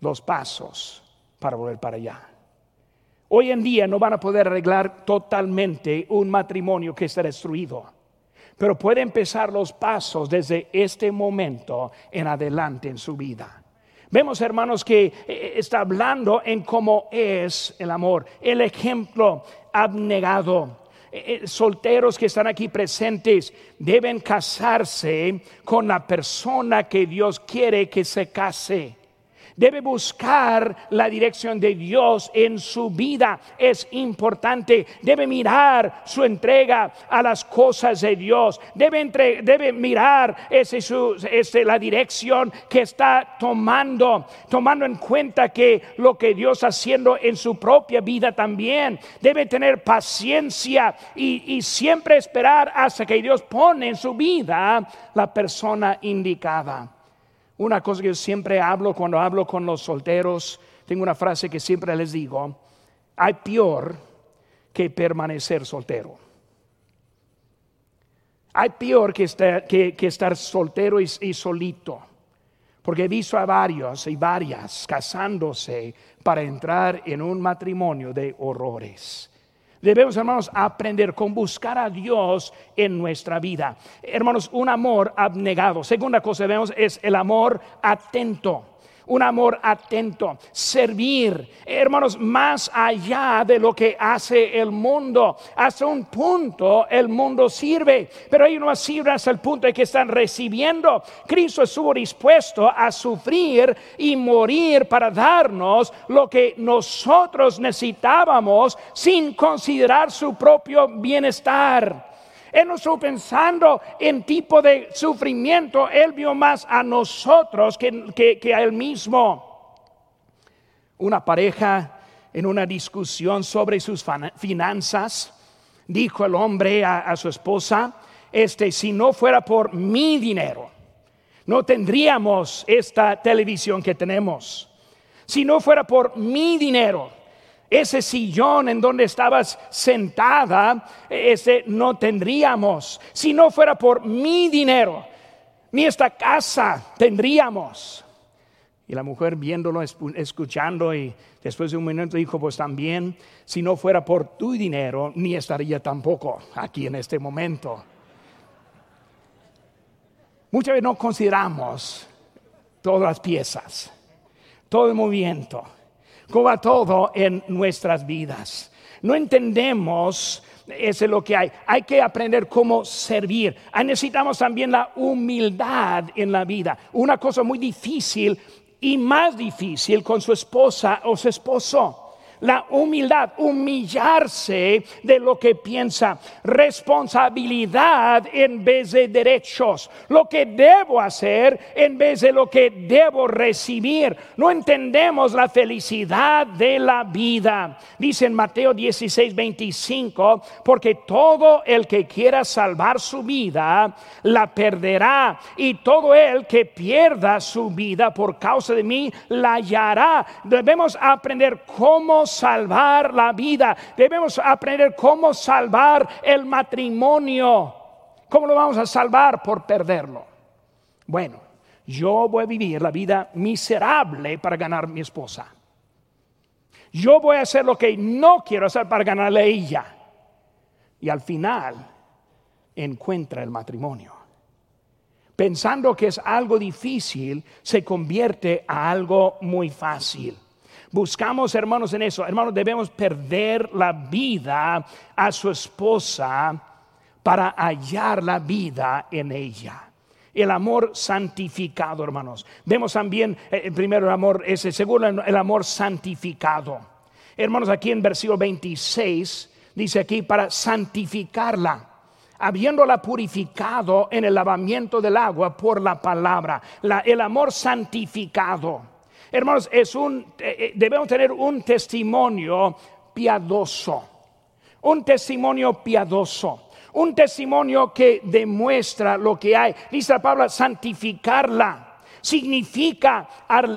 Los 0.00 0.20
pasos 0.20 1.02
para 1.38 1.56
volver 1.56 1.78
para 1.78 1.96
allá. 1.96 2.28
Hoy 3.28 3.50
en 3.50 3.62
día 3.62 3.86
no 3.86 3.98
van 3.98 4.14
a 4.14 4.20
poder 4.20 4.46
arreglar 4.46 5.04
totalmente 5.04 6.06
un 6.10 6.30
matrimonio 6.30 6.94
que 6.94 7.06
está 7.06 7.22
destruido 7.22 7.98
pero 8.58 8.76
puede 8.76 9.00
empezar 9.00 9.52
los 9.52 9.72
pasos 9.72 10.28
desde 10.28 10.68
este 10.72 11.12
momento 11.12 11.92
en 12.10 12.26
adelante 12.26 12.88
en 12.88 12.98
su 12.98 13.16
vida. 13.16 13.62
Vemos, 14.10 14.40
hermanos, 14.40 14.84
que 14.84 15.04
eh, 15.04 15.12
eh, 15.28 15.52
está 15.56 15.80
hablando 15.80 16.40
en 16.44 16.62
cómo 16.62 17.08
es 17.12 17.74
el 17.78 17.90
amor, 17.90 18.24
el 18.40 18.62
ejemplo 18.62 19.44
abnegado. 19.72 20.78
Eh, 21.12 21.42
solteros 21.46 22.18
que 22.18 22.26
están 22.26 22.46
aquí 22.46 22.68
presentes 22.68 23.52
deben 23.78 24.20
casarse 24.20 25.40
con 25.64 25.88
la 25.88 26.06
persona 26.06 26.84
que 26.84 27.06
Dios 27.06 27.40
quiere 27.40 27.88
que 27.88 28.04
se 28.04 28.30
case 28.30 28.94
debe 29.58 29.80
buscar 29.80 30.86
la 30.90 31.10
dirección 31.10 31.58
de 31.58 31.74
Dios 31.74 32.30
en 32.32 32.60
su 32.60 32.90
vida. 32.90 33.40
Es 33.58 33.88
importante. 33.90 34.86
Debe 35.02 35.26
mirar 35.26 36.02
su 36.06 36.22
entrega 36.22 36.92
a 37.10 37.20
las 37.22 37.44
cosas 37.44 38.00
de 38.00 38.14
Dios. 38.14 38.60
Debe, 38.72 39.04
debe 39.42 39.72
mirar 39.72 40.46
ese, 40.48 40.80
su, 40.80 41.16
ese, 41.28 41.64
la 41.64 41.76
dirección 41.76 42.52
que 42.68 42.82
está 42.82 43.36
tomando, 43.38 44.26
tomando 44.48 44.84
en 44.84 44.94
cuenta 44.94 45.48
que 45.48 45.82
lo 45.96 46.16
que 46.16 46.34
Dios 46.34 46.58
está 46.58 46.68
haciendo 46.68 47.18
en 47.20 47.36
su 47.36 47.56
propia 47.58 48.00
vida 48.00 48.30
también. 48.30 49.00
Debe 49.20 49.46
tener 49.46 49.82
paciencia 49.82 50.94
y, 51.16 51.56
y 51.56 51.62
siempre 51.62 52.16
esperar 52.16 52.70
hasta 52.72 53.04
que 53.04 53.20
Dios 53.20 53.42
pone 53.42 53.88
en 53.88 53.96
su 53.96 54.14
vida 54.14 54.88
la 55.14 55.34
persona 55.34 55.98
indicada. 56.02 56.97
Una 57.58 57.80
cosa 57.80 58.02
que 58.02 58.08
yo 58.08 58.14
siempre 58.14 58.60
hablo 58.60 58.94
cuando 58.94 59.18
hablo 59.18 59.46
con 59.46 59.66
los 59.66 59.82
solteros, 59.82 60.60
tengo 60.86 61.02
una 61.02 61.14
frase 61.14 61.50
que 61.50 61.60
siempre 61.60 61.94
les 61.96 62.12
digo, 62.12 62.56
hay 63.16 63.34
peor 63.34 63.96
que 64.72 64.88
permanecer 64.90 65.66
soltero. 65.66 66.16
Hay 68.54 68.70
peor 68.70 69.12
que 69.12 69.24
estar, 69.24 70.36
soltero 70.36 71.00
y, 71.00 71.08
y 71.20 71.34
solito. 71.34 72.00
Porque 72.80 73.04
he 73.04 73.08
visto 73.08 73.36
a 73.36 73.44
varios 73.44 74.06
y 74.06 74.16
varias 74.16 74.86
casándose 74.86 75.94
para 76.22 76.42
entrar 76.42 77.02
en 77.04 77.20
un 77.20 77.40
matrimonio 77.40 78.12
de 78.12 78.34
horrores. 78.38 79.30
Debemos, 79.80 80.16
hermanos, 80.16 80.50
aprender 80.52 81.14
con 81.14 81.32
buscar 81.34 81.78
a 81.78 81.88
Dios 81.88 82.52
en 82.76 82.98
nuestra 82.98 83.38
vida. 83.38 83.76
Hermanos, 84.02 84.50
un 84.52 84.68
amor 84.68 85.12
abnegado. 85.16 85.84
Segunda 85.84 86.20
cosa 86.20 86.44
que 86.44 86.48
vemos 86.48 86.72
es 86.76 86.98
el 87.02 87.14
amor 87.14 87.60
atento. 87.82 88.64
Un 89.08 89.22
amor 89.22 89.58
atento, 89.62 90.38
servir, 90.52 91.48
hermanos, 91.66 92.18
más 92.18 92.70
allá 92.72 93.44
de 93.46 93.58
lo 93.58 93.74
que 93.74 93.96
hace 93.98 94.58
el 94.58 94.70
mundo. 94.70 95.36
Hasta 95.56 95.86
un 95.86 96.04
punto 96.04 96.86
el 96.88 97.08
mundo 97.08 97.48
sirve, 97.48 98.08
pero 98.30 98.46
ellos 98.46 98.60
no 98.60 98.74
sirven 98.76 99.14
hasta 99.14 99.30
el 99.30 99.38
punto 99.38 99.66
de 99.66 99.72
que 99.72 99.82
están 99.82 100.08
recibiendo. 100.08 101.02
Cristo 101.26 101.62
estuvo 101.62 101.92
dispuesto 101.92 102.68
a 102.68 102.90
sufrir 102.92 103.76
y 103.96 104.16
morir 104.16 104.86
para 104.86 105.10
darnos 105.10 105.92
lo 106.08 106.28
que 106.28 106.54
nosotros 106.56 107.58
necesitábamos 107.58 108.78
sin 108.92 109.34
considerar 109.34 110.10
su 110.10 110.34
propio 110.34 110.88
bienestar. 110.88 112.07
Él 112.58 112.66
no 112.66 112.74
estuvo 112.74 112.98
pensando 112.98 113.80
en 114.00 114.24
tipo 114.24 114.60
de 114.60 114.88
sufrimiento, 114.92 115.88
Él 115.88 116.12
vio 116.12 116.34
más 116.34 116.66
a 116.68 116.82
nosotros 116.82 117.78
que, 117.78 118.52
a 118.52 118.62
Él 118.62 118.72
mismo. 118.72 119.76
Una 120.98 121.24
pareja 121.24 122.00
en 122.32 122.46
una 122.46 122.66
discusión 122.66 123.44
sobre 123.44 123.78
sus 123.78 124.04
finanzas, 124.34 125.32
dijo 125.86 126.24
el 126.24 126.34
hombre 126.34 126.84
a, 126.84 126.98
a 126.98 127.14
su 127.14 127.28
esposa, 127.28 127.94
este, 128.32 128.72
si 128.72 128.90
no 128.90 129.12
fuera 129.12 129.40
por 129.40 129.72
mi 129.72 130.18
dinero, 130.18 130.68
no 131.46 131.62
tendríamos 131.62 132.64
esta 132.66 133.22
televisión 133.22 133.80
que 133.80 133.94
tenemos. 133.94 134.68
Si 135.26 135.44
no 135.44 135.60
fuera 135.60 135.84
por 135.84 136.16
mi 136.16 136.58
dinero, 136.58 137.17
ese 137.70 138.00
sillón 138.00 138.68
en 138.68 138.80
donde 138.80 139.04
estabas 139.04 139.58
sentada, 139.70 140.86
ese 141.08 141.64
no 141.66 141.96
tendríamos. 141.98 143.00
Si 143.12 143.32
no 143.32 143.50
fuera 143.50 143.76
por 143.76 144.04
mi 144.04 144.48
dinero, 144.48 145.04
ni 145.72 145.84
esta 145.84 146.10
casa 146.10 146.94
tendríamos. 146.96 148.04
Y 148.86 148.94
la 148.94 149.02
mujer 149.02 149.36
viéndolo, 149.36 149.82
escuchando 149.82 150.94
y 150.94 151.12
después 151.42 151.70
de 151.70 151.76
un 151.76 151.84
minuto 151.84 152.16
dijo, 152.16 152.40
pues 152.40 152.56
también, 152.56 153.14
si 153.44 153.60
no 153.60 153.76
fuera 153.76 154.02
por 154.02 154.38
tu 154.38 154.52
dinero, 154.52 155.12
ni 155.14 155.34
estaría 155.36 155.80
tampoco 155.80 156.38
aquí 156.54 156.86
en 156.86 156.94
este 156.94 157.18
momento. 157.18 157.84
Muchas 160.50 160.72
veces 160.72 160.82
no 160.82 160.94
consideramos 160.94 162.08
todas 162.80 163.02
las 163.02 163.20
piezas, 163.20 163.92
todo 164.70 164.88
el 164.88 164.94
movimiento 164.94 165.64
cómo 166.30 166.44
va 166.44 166.60
todo 166.60 167.12
en 167.14 167.42
nuestras 167.48 168.06
vidas. 168.06 168.70
No 169.02 169.14
entendemos 169.14 170.42
eso 170.68 171.04
es 171.04 171.10
lo 171.10 171.24
que 171.24 171.34
hay. 171.34 171.50
Hay 171.66 171.82
que 171.82 172.02
aprender 172.02 172.46
cómo 172.46 172.84
servir. 172.84 173.56
Necesitamos 173.84 174.38
también 174.38 174.70
la 174.70 174.92
humildad 174.96 176.04
en 176.14 176.30
la 176.30 176.44
vida. 176.44 176.76
Una 176.92 177.16
cosa 177.16 177.42
muy 177.42 177.58
difícil 177.58 178.38
y 178.80 178.98
más 178.98 179.36
difícil 179.36 180.02
con 180.02 180.20
su 180.20 180.32
esposa 180.32 181.00
o 181.04 181.16
su 181.16 181.28
esposo 181.28 182.07
la 182.40 182.66
humildad, 182.70 183.32
humillarse 183.38 184.84
de 185.02 185.18
lo 185.18 185.38
que 185.38 185.54
piensa, 185.54 186.18
responsabilidad 186.44 188.24
en 188.32 188.64
vez 188.64 188.92
de 188.92 189.08
derechos, 189.08 189.90
lo 190.08 190.28
que 190.28 190.46
debo 190.46 191.00
hacer 191.00 191.58
en 191.74 191.98
vez 191.98 192.20
de 192.20 192.32
lo 192.32 192.48
que 192.48 192.70
debo 192.70 193.26
recibir. 193.26 194.16
No 194.36 194.50
entendemos 194.50 195.32
la 195.32 195.48
felicidad 195.48 196.46
de 196.46 196.78
la 196.78 197.04
vida. 197.04 197.78
Dice 197.98 198.26
en 198.26 198.34
Mateo 198.34 198.74
16, 198.74 199.34
25, 199.34 200.42
porque 200.64 200.96
todo 201.06 201.62
el 201.64 201.86
que 201.86 202.06
quiera 202.06 202.44
salvar 202.44 203.00
su 203.00 203.22
vida, 203.22 203.94
la 204.22 204.52
perderá, 204.52 205.38
y 205.56 205.74
todo 205.74 206.14
el 206.14 206.46
que 206.46 206.64
pierda 206.64 207.40
su 207.40 207.70
vida 207.70 208.12
por 208.12 208.38
causa 208.38 208.74
de 208.74 208.82
mí, 208.82 209.12
la 209.28 209.54
hallará. 209.54 210.26
Debemos 210.44 210.96
aprender 211.00 211.64
cómo 211.66 212.26
salvar 212.30 213.12
la 213.12 213.32
vida, 213.32 213.76
debemos 213.96 214.38
aprender 214.38 214.94
cómo 214.94 215.34
salvar 215.34 216.08
el 216.22 216.46
matrimonio. 216.46 217.74
¿Cómo 218.28 218.46
lo 218.46 218.54
vamos 218.54 218.76
a 218.76 218.86
salvar? 218.86 219.42
Por 219.42 219.64
perderlo. 219.64 220.24
Bueno, 221.06 221.40
yo 221.86 222.28
voy 222.28 222.44
a 222.44 222.46
vivir 222.46 222.82
la 222.82 222.90
vida 222.90 223.30
miserable 223.34 224.38
para 224.38 224.56
ganar 224.56 224.86
mi 224.86 225.00
esposa. 225.00 225.54
Yo 226.92 227.20
voy 227.20 227.36
a 227.36 227.42
hacer 227.42 227.64
lo 227.64 227.76
que 227.76 227.96
no 227.96 228.44
quiero 228.44 228.66
hacer 228.66 228.88
para 228.88 229.04
ganarle 229.04 229.40
a 229.40 229.44
ella. 229.44 229.96
Y 231.00 231.08
al 231.08 231.20
final 231.20 231.74
encuentra 232.76 233.42
el 233.42 233.50
matrimonio. 233.50 234.12
Pensando 235.34 235.94
que 235.94 236.08
es 236.08 236.20
algo 236.24 236.58
difícil, 236.58 237.44
se 237.62 237.84
convierte 237.84 238.64
a 238.66 238.90
algo 238.90 239.38
muy 239.40 239.70
fácil. 239.70 240.36
Buscamos, 240.90 241.54
hermanos, 241.54 241.92
en 241.92 242.02
eso. 242.02 242.26
Hermanos, 242.26 242.54
debemos 242.54 242.88
perder 242.90 243.74
la 243.74 243.92
vida 243.92 244.84
a 245.14 245.32
su 245.32 245.50
esposa 245.50 246.60
para 247.22 247.50
hallar 247.50 248.22
la 248.22 248.38
vida 248.38 249.06
en 249.10 249.32
ella. 249.32 249.84
El 250.32 250.50
amor 250.50 250.92
santificado, 250.94 252.04
hermanos. 252.04 252.46
Vemos 252.64 252.92
también, 252.92 253.36
eh, 253.50 253.70
primero 253.72 254.06
el 254.06 254.12
amor, 254.12 254.42
ese, 254.46 254.72
segundo 254.72 255.08
el 255.08 255.36
amor 255.36 255.64
santificado. 255.64 256.80
Hermanos, 257.36 257.68
aquí 257.68 257.90
en 257.90 258.02
versículo 258.02 258.38
26 258.38 259.50
dice 259.74 260.00
aquí 260.00 260.22
para 260.22 260.50
santificarla 260.50 261.88
habiéndola 262.38 263.02
purificado 263.02 264.08
en 264.10 264.24
el 264.24 264.34
lavamiento 264.34 265.00
del 265.00 265.16
agua 265.16 265.56
por 265.56 265.80
la 265.80 266.00
palabra, 266.00 266.62
el 267.04 267.20
amor 267.20 267.52
santificado. 267.52 268.97
Hermanos, 269.30 269.68
es 269.70 269.94
un, 269.94 270.34
eh, 270.38 270.56
eh, 270.58 270.72
debemos 270.74 271.08
tener 271.08 271.32
un 271.32 271.62
testimonio 271.62 272.76
piadoso, 273.12 274.04
un 274.82 275.04
testimonio 275.04 275.82
piadoso, 275.82 276.70
un 276.94 277.14
testimonio 277.14 277.92
que 277.92 278.20
demuestra 278.22 279.16
lo 279.16 279.38
que 279.38 279.56
hay. 279.56 279.74
Dice 279.90 280.14
la 280.14 280.22
palabra 280.22 280.48
santificarla, 280.48 281.98
significa 282.20 283.28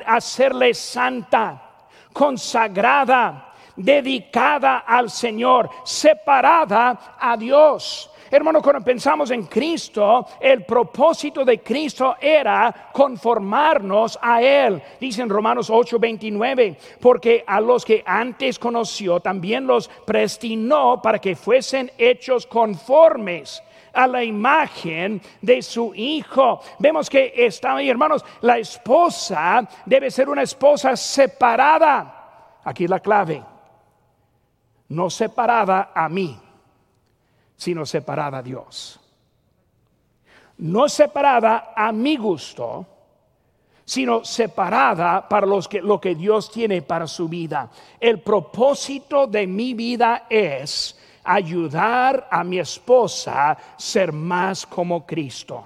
hacerle 0.05 0.73
santa, 0.73 1.87
consagrada, 2.13 3.53
dedicada 3.75 4.79
al 4.79 5.09
Señor, 5.09 5.69
separada 5.83 7.17
a 7.19 7.35
Dios. 7.37 8.10
Hermano, 8.33 8.61
cuando 8.61 8.81
pensamos 8.81 9.29
en 9.31 9.43
Cristo, 9.43 10.25
el 10.39 10.63
propósito 10.63 11.43
de 11.43 11.59
Cristo 11.59 12.15
era 12.21 12.89
conformarnos 12.93 14.17
a 14.21 14.41
Él. 14.41 14.81
Dice 15.01 15.21
en 15.21 15.27
Romanos 15.27 15.69
8:29, 15.69 16.77
porque 17.01 17.43
a 17.45 17.59
los 17.59 17.83
que 17.83 18.01
antes 18.05 18.57
conoció 18.57 19.19
también 19.19 19.67
los 19.67 19.89
prestinó 20.05 21.01
para 21.01 21.19
que 21.19 21.35
fuesen 21.35 21.91
hechos 21.97 22.47
conformes 22.47 23.61
a 23.91 24.07
la 24.07 24.23
imagen 24.23 25.21
de 25.41 25.61
su 25.61 25.93
hijo. 25.93 26.61
Vemos 26.79 27.09
que 27.09 27.33
está 27.35 27.75
ahí, 27.75 27.89
hermanos, 27.89 28.23
la 28.39 28.57
esposa 28.57 29.67
debe 29.85 30.09
ser 30.09 30.29
una 30.29 30.43
esposa 30.43 30.95
separada. 30.95 32.59
Aquí 32.63 32.87
la 32.87 33.01
clave. 33.01 33.43
No 34.87 35.09
separada 35.09 35.91
a 35.93 36.07
mí 36.07 36.39
sino 37.61 37.85
separada 37.85 38.39
a 38.39 38.41
Dios. 38.41 38.99
No 40.57 40.89
separada 40.89 41.73
a 41.75 41.91
mi 41.91 42.17
gusto, 42.17 42.87
sino 43.85 44.25
separada 44.25 45.29
para 45.29 45.45
los 45.45 45.67
que, 45.67 45.79
lo 45.79 46.01
que 46.01 46.15
Dios 46.15 46.49
tiene 46.49 46.81
para 46.81 47.05
su 47.05 47.29
vida. 47.29 47.69
El 47.99 48.19
propósito 48.21 49.27
de 49.27 49.45
mi 49.45 49.75
vida 49.75 50.25
es 50.27 50.97
ayudar 51.23 52.27
a 52.31 52.43
mi 52.43 52.57
esposa 52.57 53.51
a 53.51 53.57
ser 53.77 54.11
más 54.11 54.65
como 54.65 55.05
Cristo. 55.05 55.63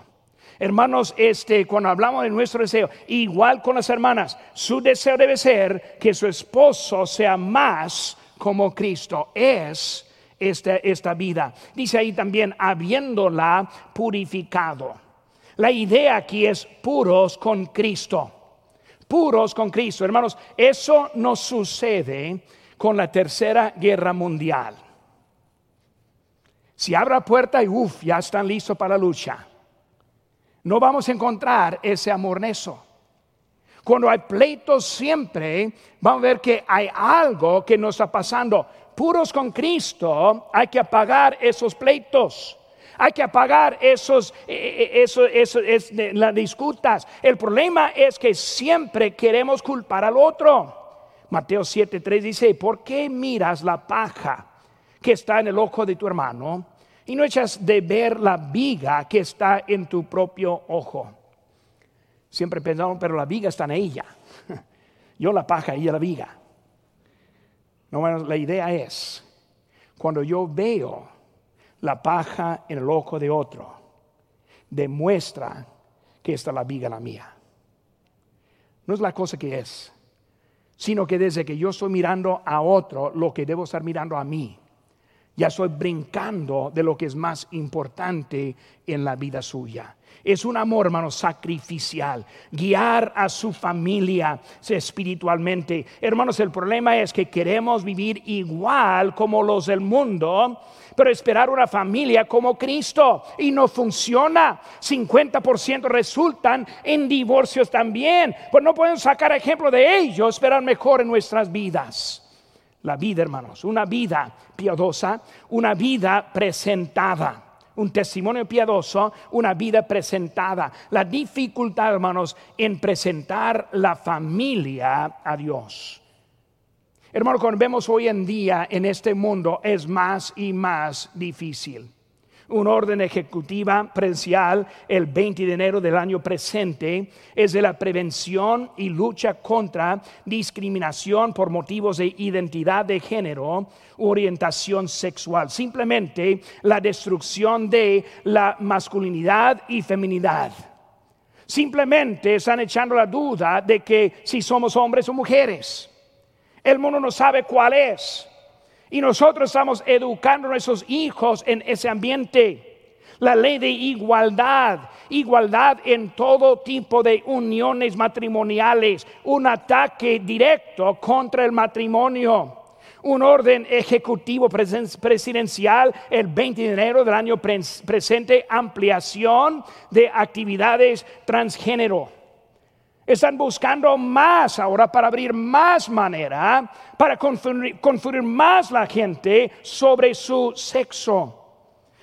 Hermanos, 0.60 1.13
este, 1.15 1.65
cuando 1.65 1.88
hablamos 1.88 2.23
de 2.23 2.29
nuestro 2.29 2.60
deseo, 2.60 2.89
igual 3.08 3.62
con 3.62 3.75
las 3.75 3.89
hermanas, 3.89 4.38
su 4.53 4.81
deseo 4.81 5.15
debe 5.15 5.38
ser 5.38 5.97
que 5.97 6.13
su 6.13 6.27
esposo 6.27 7.05
sea 7.05 7.38
más 7.38 8.17
como 8.38 8.75
Cristo. 8.75 9.29
Es 9.34 10.04
esta, 10.39 10.78
esta 10.78 11.13
vida. 11.13 11.54
Dice 11.74 11.98
ahí 11.98 12.13
también, 12.13 12.56
habiéndola 12.58 13.69
purificado. 13.93 14.95
La 15.58 15.71
idea 15.71 16.17
aquí 16.17 16.45
es 16.45 16.65
puros 16.65 17.38
con 17.38 17.67
Cristo. 17.67 18.32
Puros 19.08 19.54
con 19.54 19.69
Cristo. 19.69 20.04
Hermanos, 20.04 20.38
eso 20.58 21.12
no 21.15 21.36
sucede 21.36 22.43
con 22.78 22.98
la 22.98 23.12
tercera 23.12 23.74
guerra 23.78 24.13
mundial. 24.13 24.76
Si 26.76 26.93
abra 26.93 27.24
puerta 27.24 27.63
y 27.63 27.67
uff, 27.67 28.04
ya 28.04 28.17
están 28.19 28.48
listos 28.48 28.78
para 28.78 28.98
la 28.98 29.02
lucha. 29.02 29.48
No 30.63 30.80
vamos 30.80 31.08
a 31.08 31.12
encontrar 31.12 31.80
ese 31.82 32.12
amor 32.12 32.43
eso. 32.43 32.84
Cuando 33.84 34.10
hay 34.10 34.17
pleitos 34.17 34.84
siempre, 34.84 35.71
vamos 36.02 36.19
a 36.19 36.28
ver 36.28 36.41
que 36.41 36.65
hay 36.67 36.89
algo 36.93 37.63
que 37.63 37.78
nos 37.78 37.95
está 37.95 38.12
pasando 38.12 38.67
puros 38.95 39.31
con 39.34 39.51
Cristo, 39.51 40.47
hay 40.53 40.67
que 40.67 40.79
apagar 40.79 41.38
esos 41.41 41.75
pleitos. 41.75 42.58
Hay 42.97 43.12
que 43.12 43.23
apagar 43.23 43.77
esos, 43.81 44.34
eh, 44.47 44.91
eh, 44.93 45.03
eso, 45.03 45.25
eso, 45.25 45.60
es, 45.60 45.91
las 45.91 46.34
disputas. 46.34 47.08
El 47.21 47.38
problema 47.38 47.89
es 47.89 48.17
que 48.17 48.34
siempre 48.34 49.13
queremos 49.15 49.62
culpar 49.62 50.05
al 50.05 50.15
otro. 50.15 50.73
Mateo 51.29 51.62
7:3 51.62 52.21
dice, 52.21 52.55
¿por 52.55 52.84
qué 52.84 53.10
miras 53.10 53.63
la 53.63 53.86
paja 53.86 54.45
que 55.01 55.12
está 55.12 55.39
en 55.39 55.47
el 55.47 55.58
ojo 55.58 55.86
de 55.86 55.95
tu 55.95 56.08
hermano 56.08 56.65
y 57.05 57.15
no 57.15 57.23
echas 57.23 57.65
de 57.65 57.81
ver 57.81 58.19
la 58.19 58.38
viga 58.38 59.05
que 59.08 59.19
está 59.19 59.63
en 59.67 59.88
tu 59.88 60.05
propio 60.05 60.63
ojo? 60.69 61.12
Siempre 62.29 62.62
pensamos, 62.62 62.97
pero 62.99 63.15
la 63.15 63.25
viga 63.25 63.49
está 63.49 63.65
en 63.65 63.71
ella. 63.71 64.05
Yo 65.19 65.34
la 65.34 65.45
paja, 65.45 65.73
ella 65.73 65.93
la 65.93 65.99
viga. 65.99 66.44
No, 67.95 68.01
bueno, 68.01 68.25
la 68.25 68.36
idea 68.36 68.73
es, 68.73 69.23
cuando 69.97 70.21
yo 70.21 70.49
veo 70.53 71.08
la 71.79 72.03
paja 72.03 72.65
en 72.67 72.79
el 72.79 72.89
ojo 72.89 73.17
de 73.17 73.29
otro, 73.29 73.73
demuestra 74.69 75.65
que 76.21 76.34
está 76.34 76.51
la 76.51 76.65
viga 76.65 76.89
la 76.89 76.99
mía. 76.99 77.34
No 78.86 78.93
es 78.95 78.99
la 78.99 79.13
cosa 79.13 79.38
que 79.38 79.60
es, 79.60 79.93
sino 80.75 81.08
que 81.08 81.17
desde 81.17 81.45
que 81.45 81.58
yo 81.58 81.69
estoy 81.69 81.89
mirando 81.89 82.41
a 82.43 82.60
otro, 82.60 83.13
lo 83.15 83.34
que 83.34 83.45
debo 83.45 83.63
estar 83.63 83.81
mirando 83.81 84.17
a 84.17 84.25
mí, 84.25 84.60
ya 85.36 85.48
estoy 85.48 85.67
brincando 85.67 86.71
de 86.74 86.84
lo 86.84 86.98
que 86.98 87.06
es 87.06 87.15
más 87.15 87.48
importante 87.52 88.56
en 88.88 89.04
la 89.04 89.15
vida 89.15 89.41
suya. 89.41 89.95
Es 90.26 90.43
un 90.43 90.58
amor, 90.58 90.88
hermano, 90.88 91.12
sacrificial. 91.12 92.26
Guiar 92.52 93.13
a 93.15 93.30
su 93.30 93.54
familia 93.54 94.39
espiritualmente. 94.67 95.86
Hermanos, 96.02 96.39
el 96.39 96.50
problema 96.50 96.98
es 96.98 97.13
que 97.13 97.30
queremos 97.30 97.84
vivir 97.84 98.24
igual 98.26 99.13
como 99.13 99.43
los 99.43 99.67
del 99.67 99.82
mundo, 99.82 100.60
pero 100.95 101.12
esperar 101.12 101.48
una 101.52 101.67
familia 101.67 102.26
como 102.26 102.58
Cristo. 102.58 103.21
Y 103.38 103.52
no 103.52 103.67
funciona. 103.67 104.60
50% 104.82 105.84
resultan 105.84 106.65
en 106.84 107.08
divorcios 107.08 107.69
también. 107.69 108.36
Pues 108.52 108.63
no 108.63 108.74
podemos 108.74 109.04
sacar 109.04 109.32
ejemplo 109.32 109.69
de 109.69 110.00
ellos, 110.00 110.36
esperar 110.36 110.63
mejor 110.63 111.02
en 111.02 111.08
nuestras 111.08 111.52
vidas. 111.52 112.24
La 112.86 112.95
vida, 112.95 113.24
hermanos, 113.24 113.63
una 113.65 113.84
vida 113.86 114.32
piadosa, 114.56 115.21
una 115.50 115.74
vida 115.74 116.32
presentada 116.32 117.41
un 117.78 117.91
testimonio 117.91 118.45
piadoso, 118.45 119.12
una 119.32 119.54
vida 119.54 119.86
presentada. 119.86 120.71
La 120.91 121.04
dificultad, 121.04 121.93
hermanos, 121.93 122.38
en 122.58 122.80
presentar 122.80 123.67
la 123.74 123.98
familia 123.98 125.17
a 125.21 125.36
Dios. 125.36 126.02
Hermanos, 127.12 127.41
cuando 127.41 127.58
vemos 127.58 127.89
hoy 127.89 128.08
en 128.08 128.26
día 128.26 128.65
en 128.69 128.86
este 128.86 129.13
mundo 129.13 129.60
es 129.62 129.89
más 129.89 130.32
y 130.38 130.54
más 130.54 131.10
difícil 131.13 131.91
una 132.49 132.71
orden 132.71 133.01
ejecutiva 133.01 133.91
presencial 133.93 134.67
el 134.88 135.05
20 135.05 135.45
de 135.45 135.53
enero 135.53 135.81
del 135.81 135.97
año 135.97 136.21
presente 136.21 137.10
es 137.36 137.53
de 137.53 137.62
la 137.62 137.77
prevención 137.77 138.71
y 138.77 138.89
lucha 138.89 139.36
contra 139.36 140.01
discriminación 140.25 141.34
por 141.34 141.49
motivos 141.49 141.97
de 141.97 142.13
identidad 142.17 142.86
de 142.86 142.99
género 142.99 143.67
orientación 143.97 144.88
sexual. 144.88 145.49
Simplemente 145.49 146.41
la 146.63 146.79
destrucción 146.79 147.69
de 147.69 148.03
la 148.25 148.58
masculinidad 148.60 149.63
y 149.67 149.81
feminidad. 149.81 150.51
Simplemente 151.45 152.36
están 152.36 152.60
echando 152.60 152.95
la 152.95 153.05
duda 153.05 153.62
de 153.62 153.81
que 153.81 154.13
si 154.23 154.41
somos 154.41 154.75
hombres 154.75 155.08
o 155.10 155.13
mujeres. 155.13 155.89
El 156.63 156.79
mundo 156.79 156.99
no 156.99 157.12
sabe 157.12 157.43
cuál 157.43 157.73
es. 157.73 158.27
Y 158.89 159.02
nosotros 159.02 159.50
estamos 159.50 159.84
educando 159.86 160.48
a 160.48 160.52
nuestros 160.52 160.86
hijos 160.88 161.43
en 161.48 161.63
ese 161.65 161.89
ambiente. 161.89 162.71
La 163.19 163.36
ley 163.36 163.58
de 163.58 163.69
igualdad, 163.69 164.80
igualdad 165.10 165.80
en 165.86 166.10
todo 166.10 166.60
tipo 166.60 167.02
de 167.02 167.24
uniones 167.26 167.95
matrimoniales, 167.95 169.08
un 169.24 169.48
ataque 169.48 170.19
directo 170.19 170.95
contra 170.95 171.45
el 171.45 171.52
matrimonio 171.52 172.65
un 173.06 173.21
orden 173.21 173.67
ejecutivo 173.69 174.50
presidencial 174.50 175.93
el 176.10 176.26
20 176.26 176.62
de 176.62 176.74
enero 176.74 177.04
del 177.04 177.13
año 177.13 177.38
presente, 177.38 178.45
ampliación 178.50 179.63
de 179.91 180.10
actividades 180.12 181.06
transgénero. 181.24 182.10
Están 183.05 183.37
buscando 183.37 183.95
más 183.99 184.57
ahora 184.57 184.91
para 184.91 185.07
abrir 185.07 185.31
más 185.31 185.87
manera, 185.89 186.71
para 186.97 187.17
confundir, 187.17 188.23
más 188.23 188.71
la 188.71 188.87
gente 188.87 189.51
sobre 189.61 190.15
su 190.15 190.53
sexo. 190.55 191.41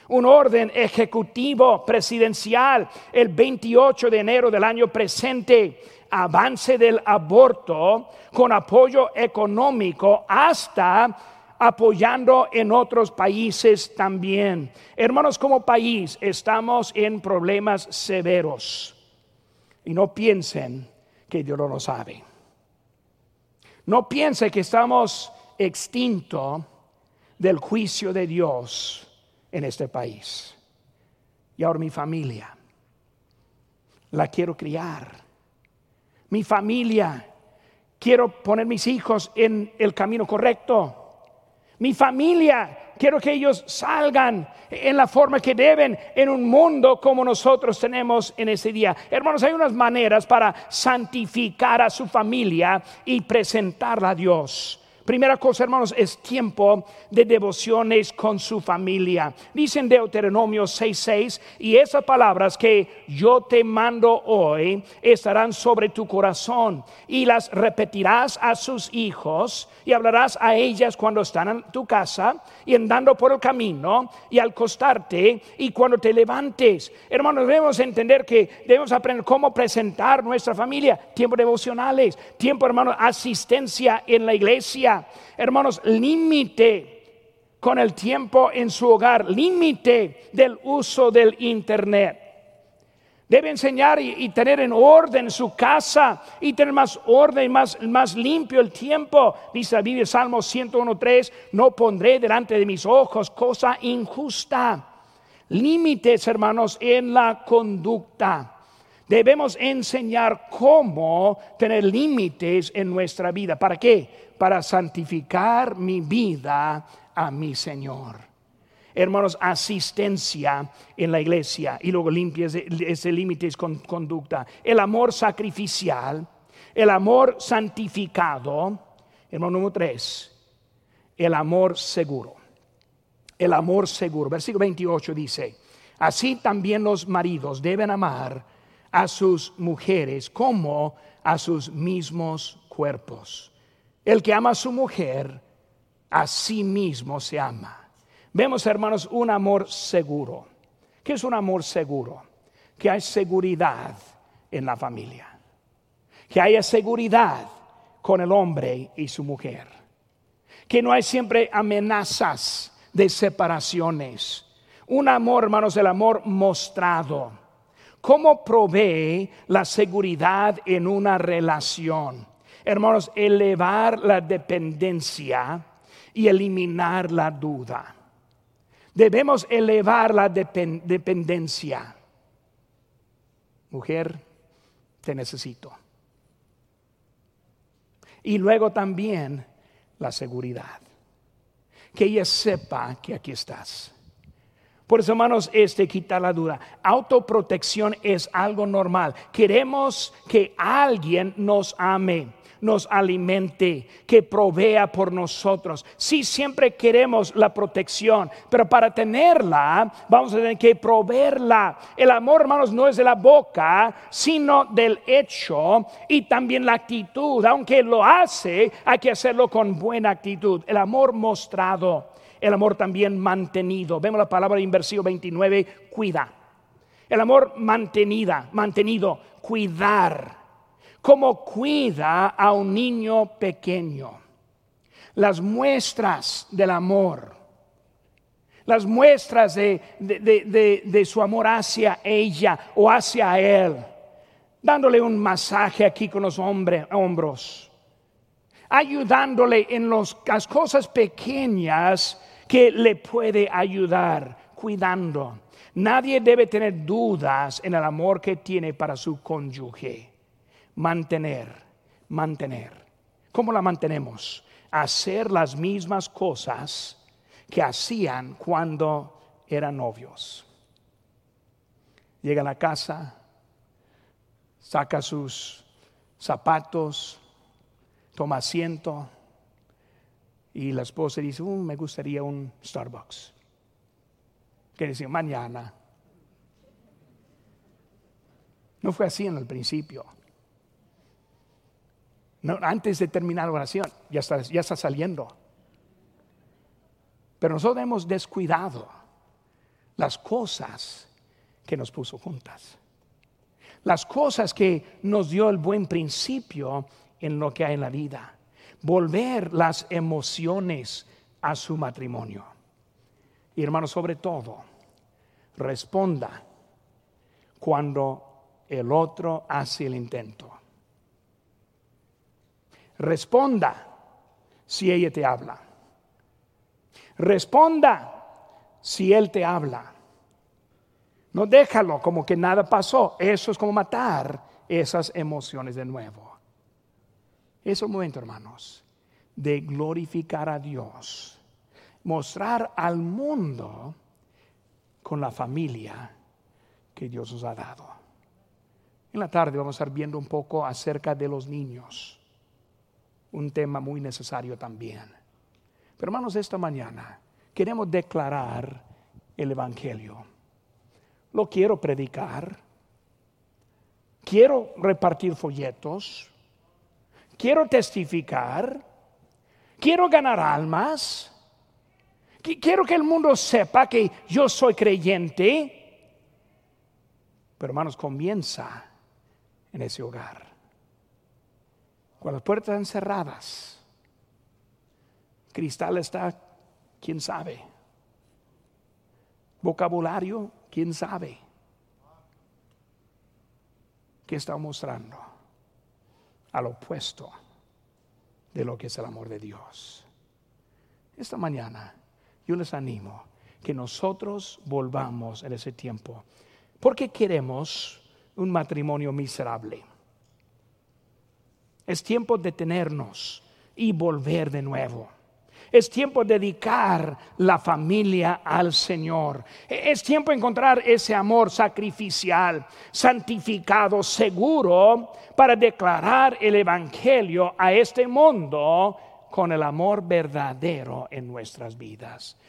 Un 0.08 0.24
orden 0.24 0.70
ejecutivo 0.72 1.84
presidencial 1.84 2.88
el 3.12 3.28
28 3.28 4.10
de 4.10 4.18
enero 4.18 4.48
del 4.48 4.62
año 4.62 4.86
presente, 4.88 5.82
avance 6.08 6.78
del 6.78 7.00
aborto 7.04 8.10
con 8.32 8.52
apoyo 8.52 9.10
económico 9.16 10.24
hasta 10.28 11.16
apoyando 11.58 12.48
en 12.52 12.70
otros 12.70 13.10
países 13.10 13.92
también. 13.96 14.70
Hermanos, 14.94 15.36
como 15.36 15.64
país 15.64 16.16
estamos 16.20 16.92
en 16.94 17.20
problemas 17.20 17.88
severos. 17.90 18.94
Y 19.84 19.94
no 19.94 20.14
piensen 20.14 20.91
que 21.32 21.42
Dios 21.42 21.56
no 21.56 21.66
lo 21.66 21.80
sabe. 21.80 22.22
No 23.86 24.06
piense 24.06 24.50
que 24.50 24.60
estamos 24.60 25.32
extintos 25.56 26.62
del 27.38 27.56
juicio 27.56 28.12
de 28.12 28.26
Dios 28.26 29.10
en 29.50 29.64
este 29.64 29.88
país. 29.88 30.54
Y 31.56 31.64
ahora 31.64 31.78
mi 31.78 31.88
familia, 31.88 32.54
la 34.10 34.28
quiero 34.28 34.54
criar. 34.54 35.24
Mi 36.28 36.44
familia, 36.44 37.26
quiero 37.98 38.42
poner 38.42 38.66
mis 38.66 38.86
hijos 38.86 39.32
en 39.34 39.72
el 39.78 39.94
camino 39.94 40.26
correcto. 40.26 41.22
Mi 41.78 41.94
familia, 41.94 42.81
quiero 43.02 43.18
que 43.18 43.32
ellos 43.32 43.64
salgan 43.66 44.46
en 44.70 44.96
la 44.96 45.08
forma 45.08 45.40
que 45.40 45.56
deben 45.56 45.98
en 46.14 46.28
un 46.28 46.48
mundo 46.48 47.00
como 47.00 47.24
nosotros 47.24 47.80
tenemos 47.80 48.32
en 48.36 48.48
ese 48.48 48.72
día. 48.72 48.94
Hermanos, 49.10 49.42
hay 49.42 49.52
unas 49.52 49.72
maneras 49.72 50.24
para 50.24 50.54
santificar 50.68 51.82
a 51.82 51.90
su 51.90 52.06
familia 52.06 52.80
y 53.04 53.20
presentarla 53.22 54.10
a 54.10 54.14
Dios. 54.14 54.81
Primera 55.04 55.36
cosa, 55.36 55.64
hermanos, 55.64 55.92
es 55.96 56.18
tiempo 56.18 56.84
de 57.10 57.24
devociones 57.24 58.12
con 58.12 58.38
su 58.38 58.60
familia. 58.60 59.34
Dicen 59.52 59.88
Deuteronomio 59.88 60.64
6:6, 60.64 61.40
y 61.58 61.76
esas 61.76 62.04
palabras 62.04 62.56
que 62.56 63.04
yo 63.08 63.40
te 63.40 63.64
mando 63.64 64.22
hoy 64.26 64.82
estarán 65.00 65.52
sobre 65.52 65.88
tu 65.88 66.06
corazón 66.06 66.84
y 67.08 67.24
las 67.24 67.50
repetirás 67.50 68.38
a 68.40 68.54
sus 68.54 68.88
hijos 68.92 69.68
y 69.84 69.92
hablarás 69.92 70.38
a 70.40 70.54
ellas 70.54 70.96
cuando 70.96 71.22
están 71.22 71.48
en 71.48 71.62
tu 71.72 71.84
casa 71.84 72.36
y 72.64 72.76
andando 72.76 73.16
por 73.16 73.32
el 73.32 73.40
camino 73.40 74.08
y 74.30 74.38
al 74.38 74.54
costarte 74.54 75.42
y 75.58 75.70
cuando 75.72 75.98
te 75.98 76.12
levantes. 76.12 76.92
Hermanos, 77.10 77.46
debemos 77.48 77.80
entender 77.80 78.24
que 78.24 78.48
debemos 78.66 78.92
aprender 78.92 79.24
cómo 79.24 79.52
presentar 79.52 80.22
nuestra 80.22 80.54
familia, 80.54 80.96
tiempos 81.14 81.38
devocionales, 81.38 82.16
tiempo, 82.36 82.66
hermanos, 82.66 82.94
asistencia 82.98 84.04
en 84.06 84.26
la 84.26 84.34
iglesia 84.34 84.91
Hermanos, 85.36 85.80
límite 85.84 86.92
con 87.60 87.78
el 87.78 87.94
tiempo 87.94 88.50
en 88.52 88.70
su 88.70 88.88
hogar, 88.88 89.30
límite 89.30 90.30
del 90.32 90.58
uso 90.64 91.10
del 91.10 91.36
Internet. 91.38 92.18
Debe 93.32 93.48
enseñar 93.48 93.98
y, 93.98 94.28
tener 94.28 94.60
en 94.60 94.72
orden 94.72 95.30
su 95.30 95.54
casa 95.54 96.22
y 96.38 96.52
tener 96.52 96.74
más 96.74 97.00
orden, 97.06 97.50
más, 97.50 97.80
más 97.80 98.14
limpio 98.14 98.60
el 98.60 98.70
tiempo. 98.70 99.34
Dice 99.54 99.76
la 99.76 99.80
Biblia, 99.80 100.04
Salmo 100.04 100.38
101.3, 100.38 101.32
no 101.52 101.70
pondré 101.70 102.20
delante 102.20 102.58
de 102.58 102.66
mis 102.66 102.84
ojos 102.84 103.30
cosa 103.30 103.78
injusta. 103.80 104.86
Límites, 105.48 106.28
hermanos, 106.28 106.76
en 106.78 107.14
la 107.14 107.42
conducta. 107.42 108.56
Debemos 109.08 109.56
enseñar 109.58 110.48
cómo 110.50 111.38
tener 111.58 111.84
límites 111.84 112.70
en 112.74 112.90
nuestra 112.90 113.32
vida. 113.32 113.58
¿Para 113.58 113.76
qué? 113.76 114.31
Para 114.42 114.60
santificar 114.60 115.76
mi 115.76 116.00
vida 116.00 116.84
a 117.14 117.30
mi 117.30 117.54
Señor. 117.54 118.16
Hermanos, 118.92 119.38
asistencia 119.40 120.68
en 120.96 121.12
la 121.12 121.20
iglesia 121.20 121.78
y 121.80 121.92
luego 121.92 122.10
limpia 122.10 122.48
ese 122.48 123.12
límite 123.12 123.48
con 123.52 123.76
conducta. 123.78 124.44
El 124.64 124.80
amor 124.80 125.12
sacrificial, 125.12 126.26
el 126.74 126.90
amor 126.90 127.36
santificado. 127.38 128.80
Hermano 129.30 129.52
número 129.52 129.70
tres, 129.70 130.32
el 131.16 131.34
amor 131.34 131.78
seguro. 131.78 132.34
El 133.38 133.52
amor 133.52 133.86
seguro. 133.86 134.28
Versículo 134.28 134.64
28 134.64 135.14
dice, 135.14 135.56
así 136.00 136.34
también 136.34 136.82
los 136.82 137.06
maridos 137.06 137.62
deben 137.62 137.92
amar 137.92 138.44
a 138.90 139.06
sus 139.06 139.52
mujeres 139.56 140.28
como 140.28 140.96
a 141.22 141.38
sus 141.38 141.70
mismos 141.70 142.58
cuerpos. 142.68 143.51
El 144.04 144.22
que 144.22 144.34
ama 144.34 144.50
a 144.50 144.54
su 144.54 144.72
mujer, 144.72 145.40
a 146.10 146.26
sí 146.26 146.64
mismo 146.64 147.20
se 147.20 147.38
ama. 147.38 147.88
Vemos, 148.32 148.66
hermanos, 148.66 149.08
un 149.10 149.30
amor 149.30 149.70
seguro. 149.70 150.46
¿Qué 151.02 151.14
es 151.14 151.24
un 151.24 151.34
amor 151.34 151.62
seguro? 151.62 152.22
Que 152.78 152.90
hay 152.90 153.00
seguridad 153.00 153.96
en 154.50 154.66
la 154.66 154.76
familia. 154.76 155.38
Que 156.28 156.40
haya 156.40 156.62
seguridad 156.62 157.46
con 158.00 158.20
el 158.20 158.32
hombre 158.32 158.90
y 158.96 159.06
su 159.08 159.22
mujer. 159.22 159.68
Que 160.66 160.82
no 160.82 160.92
hay 160.92 161.02
siempre 161.02 161.48
amenazas 161.52 162.72
de 162.92 163.08
separaciones. 163.08 164.46
Un 164.86 165.08
amor, 165.08 165.44
hermanos, 165.44 165.76
el 165.76 165.86
amor 165.86 166.22
mostrado. 166.24 167.32
¿Cómo 168.00 168.42
provee 168.44 169.30
la 169.46 169.64
seguridad 169.64 170.58
en 170.66 170.86
una 170.86 171.18
relación? 171.18 172.31
Hermanos, 172.64 173.10
elevar 173.14 173.98
la 173.98 174.20
dependencia 174.20 175.64
y 176.14 176.28
eliminar 176.28 177.10
la 177.10 177.30
duda. 177.30 177.94
Debemos 178.94 179.46
elevar 179.48 180.14
la 180.14 180.28
dependencia. 180.28 181.96
Mujer, 183.70 184.18
te 185.00 185.14
necesito. 185.14 185.72
Y 188.22 188.38
luego 188.38 188.70
también 188.70 189.44
la 189.98 190.12
seguridad. 190.12 190.80
Que 191.94 192.04
ella 192.04 192.24
sepa 192.24 192.96
que 193.02 193.14
aquí 193.14 193.32
estás. 193.32 193.92
Por 194.86 195.00
eso, 195.00 195.12
hermanos, 195.12 195.48
este 195.54 195.88
quita 195.88 196.20
la 196.20 196.32
duda. 196.32 196.60
Autoprotección 196.82 197.96
es 198.02 198.28
algo 198.32 198.66
normal. 198.66 199.14
Queremos 199.32 200.12
que 200.28 200.54
alguien 200.58 201.32
nos 201.38 201.74
ame 201.78 202.28
nos 202.62 202.88
alimente, 202.90 203.86
que 204.06 204.22
provea 204.22 204.90
por 204.90 205.12
nosotros. 205.12 205.84
Sí, 205.96 206.22
siempre 206.24 206.74
queremos 206.74 207.34
la 207.34 207.52
protección, 207.52 208.30
pero 208.48 208.68
para 208.68 208.94
tenerla 208.94 209.92
vamos 210.08 210.32
a 210.32 210.36
tener 210.36 210.56
que 210.56 210.76
proveerla. 210.76 211.76
El 211.96 212.10
amor, 212.10 212.42
hermanos, 212.42 212.72
no 212.72 212.86
es 212.86 212.96
de 212.96 213.04
la 213.04 213.16
boca, 213.16 213.94
sino 214.08 214.64
del 214.66 215.00
hecho 215.06 215.86
y 216.08 216.22
también 216.22 216.64
la 216.64 216.74
actitud. 216.74 217.44
Aunque 217.44 217.82
lo 217.82 218.04
hace, 218.04 218.70
hay 218.84 218.98
que 218.98 219.10
hacerlo 219.10 219.48
con 219.48 219.76
buena 219.78 220.10
actitud. 220.10 220.62
El 220.66 220.76
amor 220.76 221.12
mostrado, 221.12 222.10
el 222.40 222.54
amor 222.54 222.76
también 222.76 223.18
mantenido. 223.18 223.98
Vemos 223.98 224.18
la 224.18 224.28
palabra 224.28 224.60
en 224.60 224.70
versículo 224.70 225.02
29, 225.04 225.88
cuida. 225.90 226.32
El 227.08 227.20
amor 227.20 227.54
mantenida, 227.56 228.48
mantenido, 228.52 229.18
cuidar 229.40 230.41
como 231.02 231.44
cuida 231.44 232.28
a 232.28 232.52
un 232.52 232.72
niño 232.72 233.26
pequeño. 233.38 234.20
Las 235.16 235.40
muestras 235.40 236.46
del 236.50 236.70
amor, 236.70 237.34
las 238.64 238.86
muestras 238.86 239.56
de, 239.56 241.02
su 241.04 241.20
amor 241.20 241.48
hacia 241.48 241.98
ella 242.02 242.58
o 242.76 242.88
hacia 242.88 243.38
él, 243.38 243.76
dándole 244.62 245.00
un 245.00 245.18
masaje 245.18 245.84
aquí 245.84 246.08
con 246.08 246.22
los 246.22 246.38
hombros, 246.38 247.70
ayudándole 248.70 249.66
en 249.68 249.90
las 249.90 250.46
cosas 250.46 250.86
pequeñas 250.86 252.18
que 252.46 252.70
le 252.70 252.96
puede 252.96 253.48
ayudar, 253.52 254.52
cuidando. 254.54 255.40
Nadie 255.74 256.20
debe 256.20 256.46
tener 256.46 256.86
dudas 256.86 257.60
en 257.64 257.74
el 257.74 257.82
amor 257.82 258.20
que 258.20 258.36
tiene 258.36 258.72
para 258.72 258.94
su 258.94 259.20
cónyuge 259.20 260.11
mantener, 260.74 261.62
mantener. 262.08 262.72
¿Cómo 263.30 263.52
la 263.52 263.62
mantenemos? 263.62 264.44
Hacer 264.70 265.30
las 265.30 265.56
mismas 265.56 266.08
cosas 266.08 266.98
que 267.48 267.62
hacían 267.62 268.34
cuando 268.34 269.42
eran 269.46 269.76
novios. 269.76 270.46
Llega 272.22 272.42
a 272.42 272.44
la 272.44 272.54
casa, 272.54 273.18
saca 274.60 275.02
sus 275.02 275.64
zapatos, 276.18 277.20
toma 278.14 278.36
asiento 278.36 279.08
y 280.54 280.72
la 280.72 280.82
esposa 280.82 281.20
dice, 281.20 281.42
uh, 281.42 281.56
me 281.56 281.76
gustaría 281.76 282.22
un 282.22 282.52
Starbucks. 282.64 283.32
Que 284.76 284.86
decir, 284.86 285.08
mañana. 285.08 285.74
No 288.80 288.92
fue 288.92 289.06
así 289.06 289.26
en 289.26 289.36
el 289.36 289.46
principio 289.46 290.04
antes 292.60 292.98
de 292.98 293.08
terminar 293.08 293.46
la 293.46 293.52
oración, 293.52 293.86
ya 294.10 294.20
está, 294.20 294.42
ya 294.42 294.60
está 294.60 294.76
saliendo. 294.76 295.28
Pero 297.38 297.54
nosotros 297.54 297.82
hemos 297.82 298.06
descuidado 298.06 298.88
las 299.96 300.18
cosas 300.18 301.08
que 301.66 301.76
nos 301.76 301.90
puso 301.90 302.18
juntas. 302.18 302.78
Las 303.84 304.06
cosas 304.06 304.54
que 304.54 304.98
nos 305.02 305.30
dio 305.30 305.48
el 305.50 305.58
buen 305.58 305.86
principio 305.86 306.86
en 307.20 307.38
lo 307.38 307.52
que 307.52 307.64
hay 307.64 307.74
en 307.74 307.80
la 307.80 307.90
vida. 307.90 308.36
Volver 308.82 309.52
las 309.52 309.86
emociones 309.90 311.06
a 311.40 311.54
su 311.54 311.76
matrimonio. 311.76 312.44
Y 313.54 313.62
hermano, 313.62 313.86
sobre 313.86 314.16
todo, 314.16 314.58
responda 315.56 316.42
cuando 317.58 318.64
el 318.68 318.90
otro 318.90 319.44
hace 319.48 319.86
el 319.86 319.94
intento. 319.94 320.61
Responda 323.02 323.88
si 324.64 324.92
ella 324.92 325.10
te 325.10 325.24
habla. 325.24 325.58
Responda 327.18 328.78
si 328.80 329.12
él 329.12 329.28
te 329.32 329.44
habla. 329.44 329.92
No 331.32 331.46
déjalo 331.46 332.00
como 332.00 332.24
que 332.24 332.36
nada 332.36 332.64
pasó. 332.64 333.16
Eso 333.18 333.50
es 333.50 333.58
como 333.58 333.72
matar 333.72 334.40
esas 334.68 335.10
emociones 335.16 335.74
de 335.74 335.84
nuevo. 335.84 336.38
Es 337.64 337.82
el 337.82 337.88
momento, 337.88 338.20
hermanos, 338.20 338.84
de 339.34 339.60
glorificar 339.62 340.48
a 340.48 340.60
Dios. 340.60 341.40
Mostrar 342.04 342.72
al 342.76 342.98
mundo 342.98 343.96
con 345.02 345.20
la 345.20 345.32
familia 345.32 346.08
que 346.94 347.08
Dios 347.08 347.32
nos 347.32 347.42
ha 347.42 347.54
dado. 347.56 347.88
En 349.12 349.18
la 349.18 349.28
tarde 349.28 349.58
vamos 349.58 349.74
a 349.74 349.78
estar 349.82 349.90
viendo 349.90 350.18
un 350.18 350.26
poco 350.26 350.64
acerca 350.64 351.16
de 351.16 351.26
los 351.26 351.48
niños 351.48 352.21
un 353.32 353.50
tema 353.50 353.80
muy 353.80 354.00
necesario 354.00 354.56
también. 354.56 355.04
Pero 355.96 356.10
hermanos, 356.10 356.36
esta 356.36 356.58
mañana 356.58 357.18
queremos 357.54 357.90
declarar 357.90 358.82
el 359.36 359.50
Evangelio. 359.50 360.24
Lo 361.32 361.48
quiero 361.48 361.80
predicar. 361.80 362.58
Quiero 364.24 364.74
repartir 364.76 365.34
folletos. 365.34 366.30
Quiero 367.36 367.66
testificar. 367.66 368.84
Quiero 369.78 370.08
ganar 370.08 370.38
almas. 370.38 371.28
Quiero 372.42 372.84
que 372.84 372.94
el 372.94 373.02
mundo 373.02 373.34
sepa 373.36 373.86
que 373.86 374.10
yo 374.28 374.48
soy 374.48 374.74
creyente. 374.74 375.78
Pero 377.56 377.70
hermanos, 377.70 377.96
comienza 377.96 378.84
en 379.72 379.82
ese 379.82 380.02
hogar. 380.02 380.51
Cuando 382.22 382.36
las 382.36 382.44
puertas 382.44 382.68
están 382.68 382.86
cerradas, 382.86 383.80
cristal 385.52 385.98
está, 385.98 386.32
quién 387.00 387.20
sabe. 387.20 387.60
Vocabulario, 389.60 390.52
quién 390.70 390.94
sabe. 390.94 391.36
¿Qué 394.24 394.36
está 394.36 394.56
mostrando? 394.56 395.18
Al 396.52 396.66
opuesto 396.66 397.28
de 398.54 398.64
lo 398.66 398.78
que 398.78 398.86
es 398.86 398.96
el 398.98 399.04
amor 399.04 399.28
de 399.28 399.40
Dios. 399.40 400.06
Esta 401.16 401.36
mañana 401.36 401.92
yo 402.46 402.54
les 402.54 402.72
animo 402.72 403.24
que 403.64 403.74
nosotros 403.74 404.60
volvamos 404.66 405.42
en 405.42 405.54
ese 405.54 405.72
tiempo. 405.72 406.22
Porque 406.78 407.08
queremos 407.08 408.00
un 408.36 408.48
matrimonio 408.48 409.10
miserable. 409.10 409.91
Es 411.86 412.02
tiempo 412.02 412.36
de 412.36 412.44
detenernos 412.44 413.42
y 413.76 413.92
volver 413.92 414.50
de 414.50 414.62
nuevo. 414.62 415.08
Es 415.72 415.88
tiempo 415.88 416.22
de 416.22 416.38
dedicar 416.38 417.16
la 417.38 417.58
familia 417.58 418.42
al 418.44 418.74
Señor. 418.74 419.42
Es 419.66 420.02
tiempo 420.02 420.30
de 420.30 420.36
encontrar 420.36 420.82
ese 420.84 421.14
amor 421.14 421.50
sacrificial, 421.50 422.66
santificado, 422.90 424.02
seguro, 424.02 425.12
para 425.34 425.56
declarar 425.56 426.36
el 426.40 426.56
Evangelio 426.56 427.54
a 427.56 427.72
este 427.72 428.06
mundo 428.06 428.98
con 429.30 429.50
el 429.50 429.62
amor 429.62 430.06
verdadero 430.06 431.08
en 431.10 431.26
nuestras 431.26 431.78
vidas. 431.78 432.36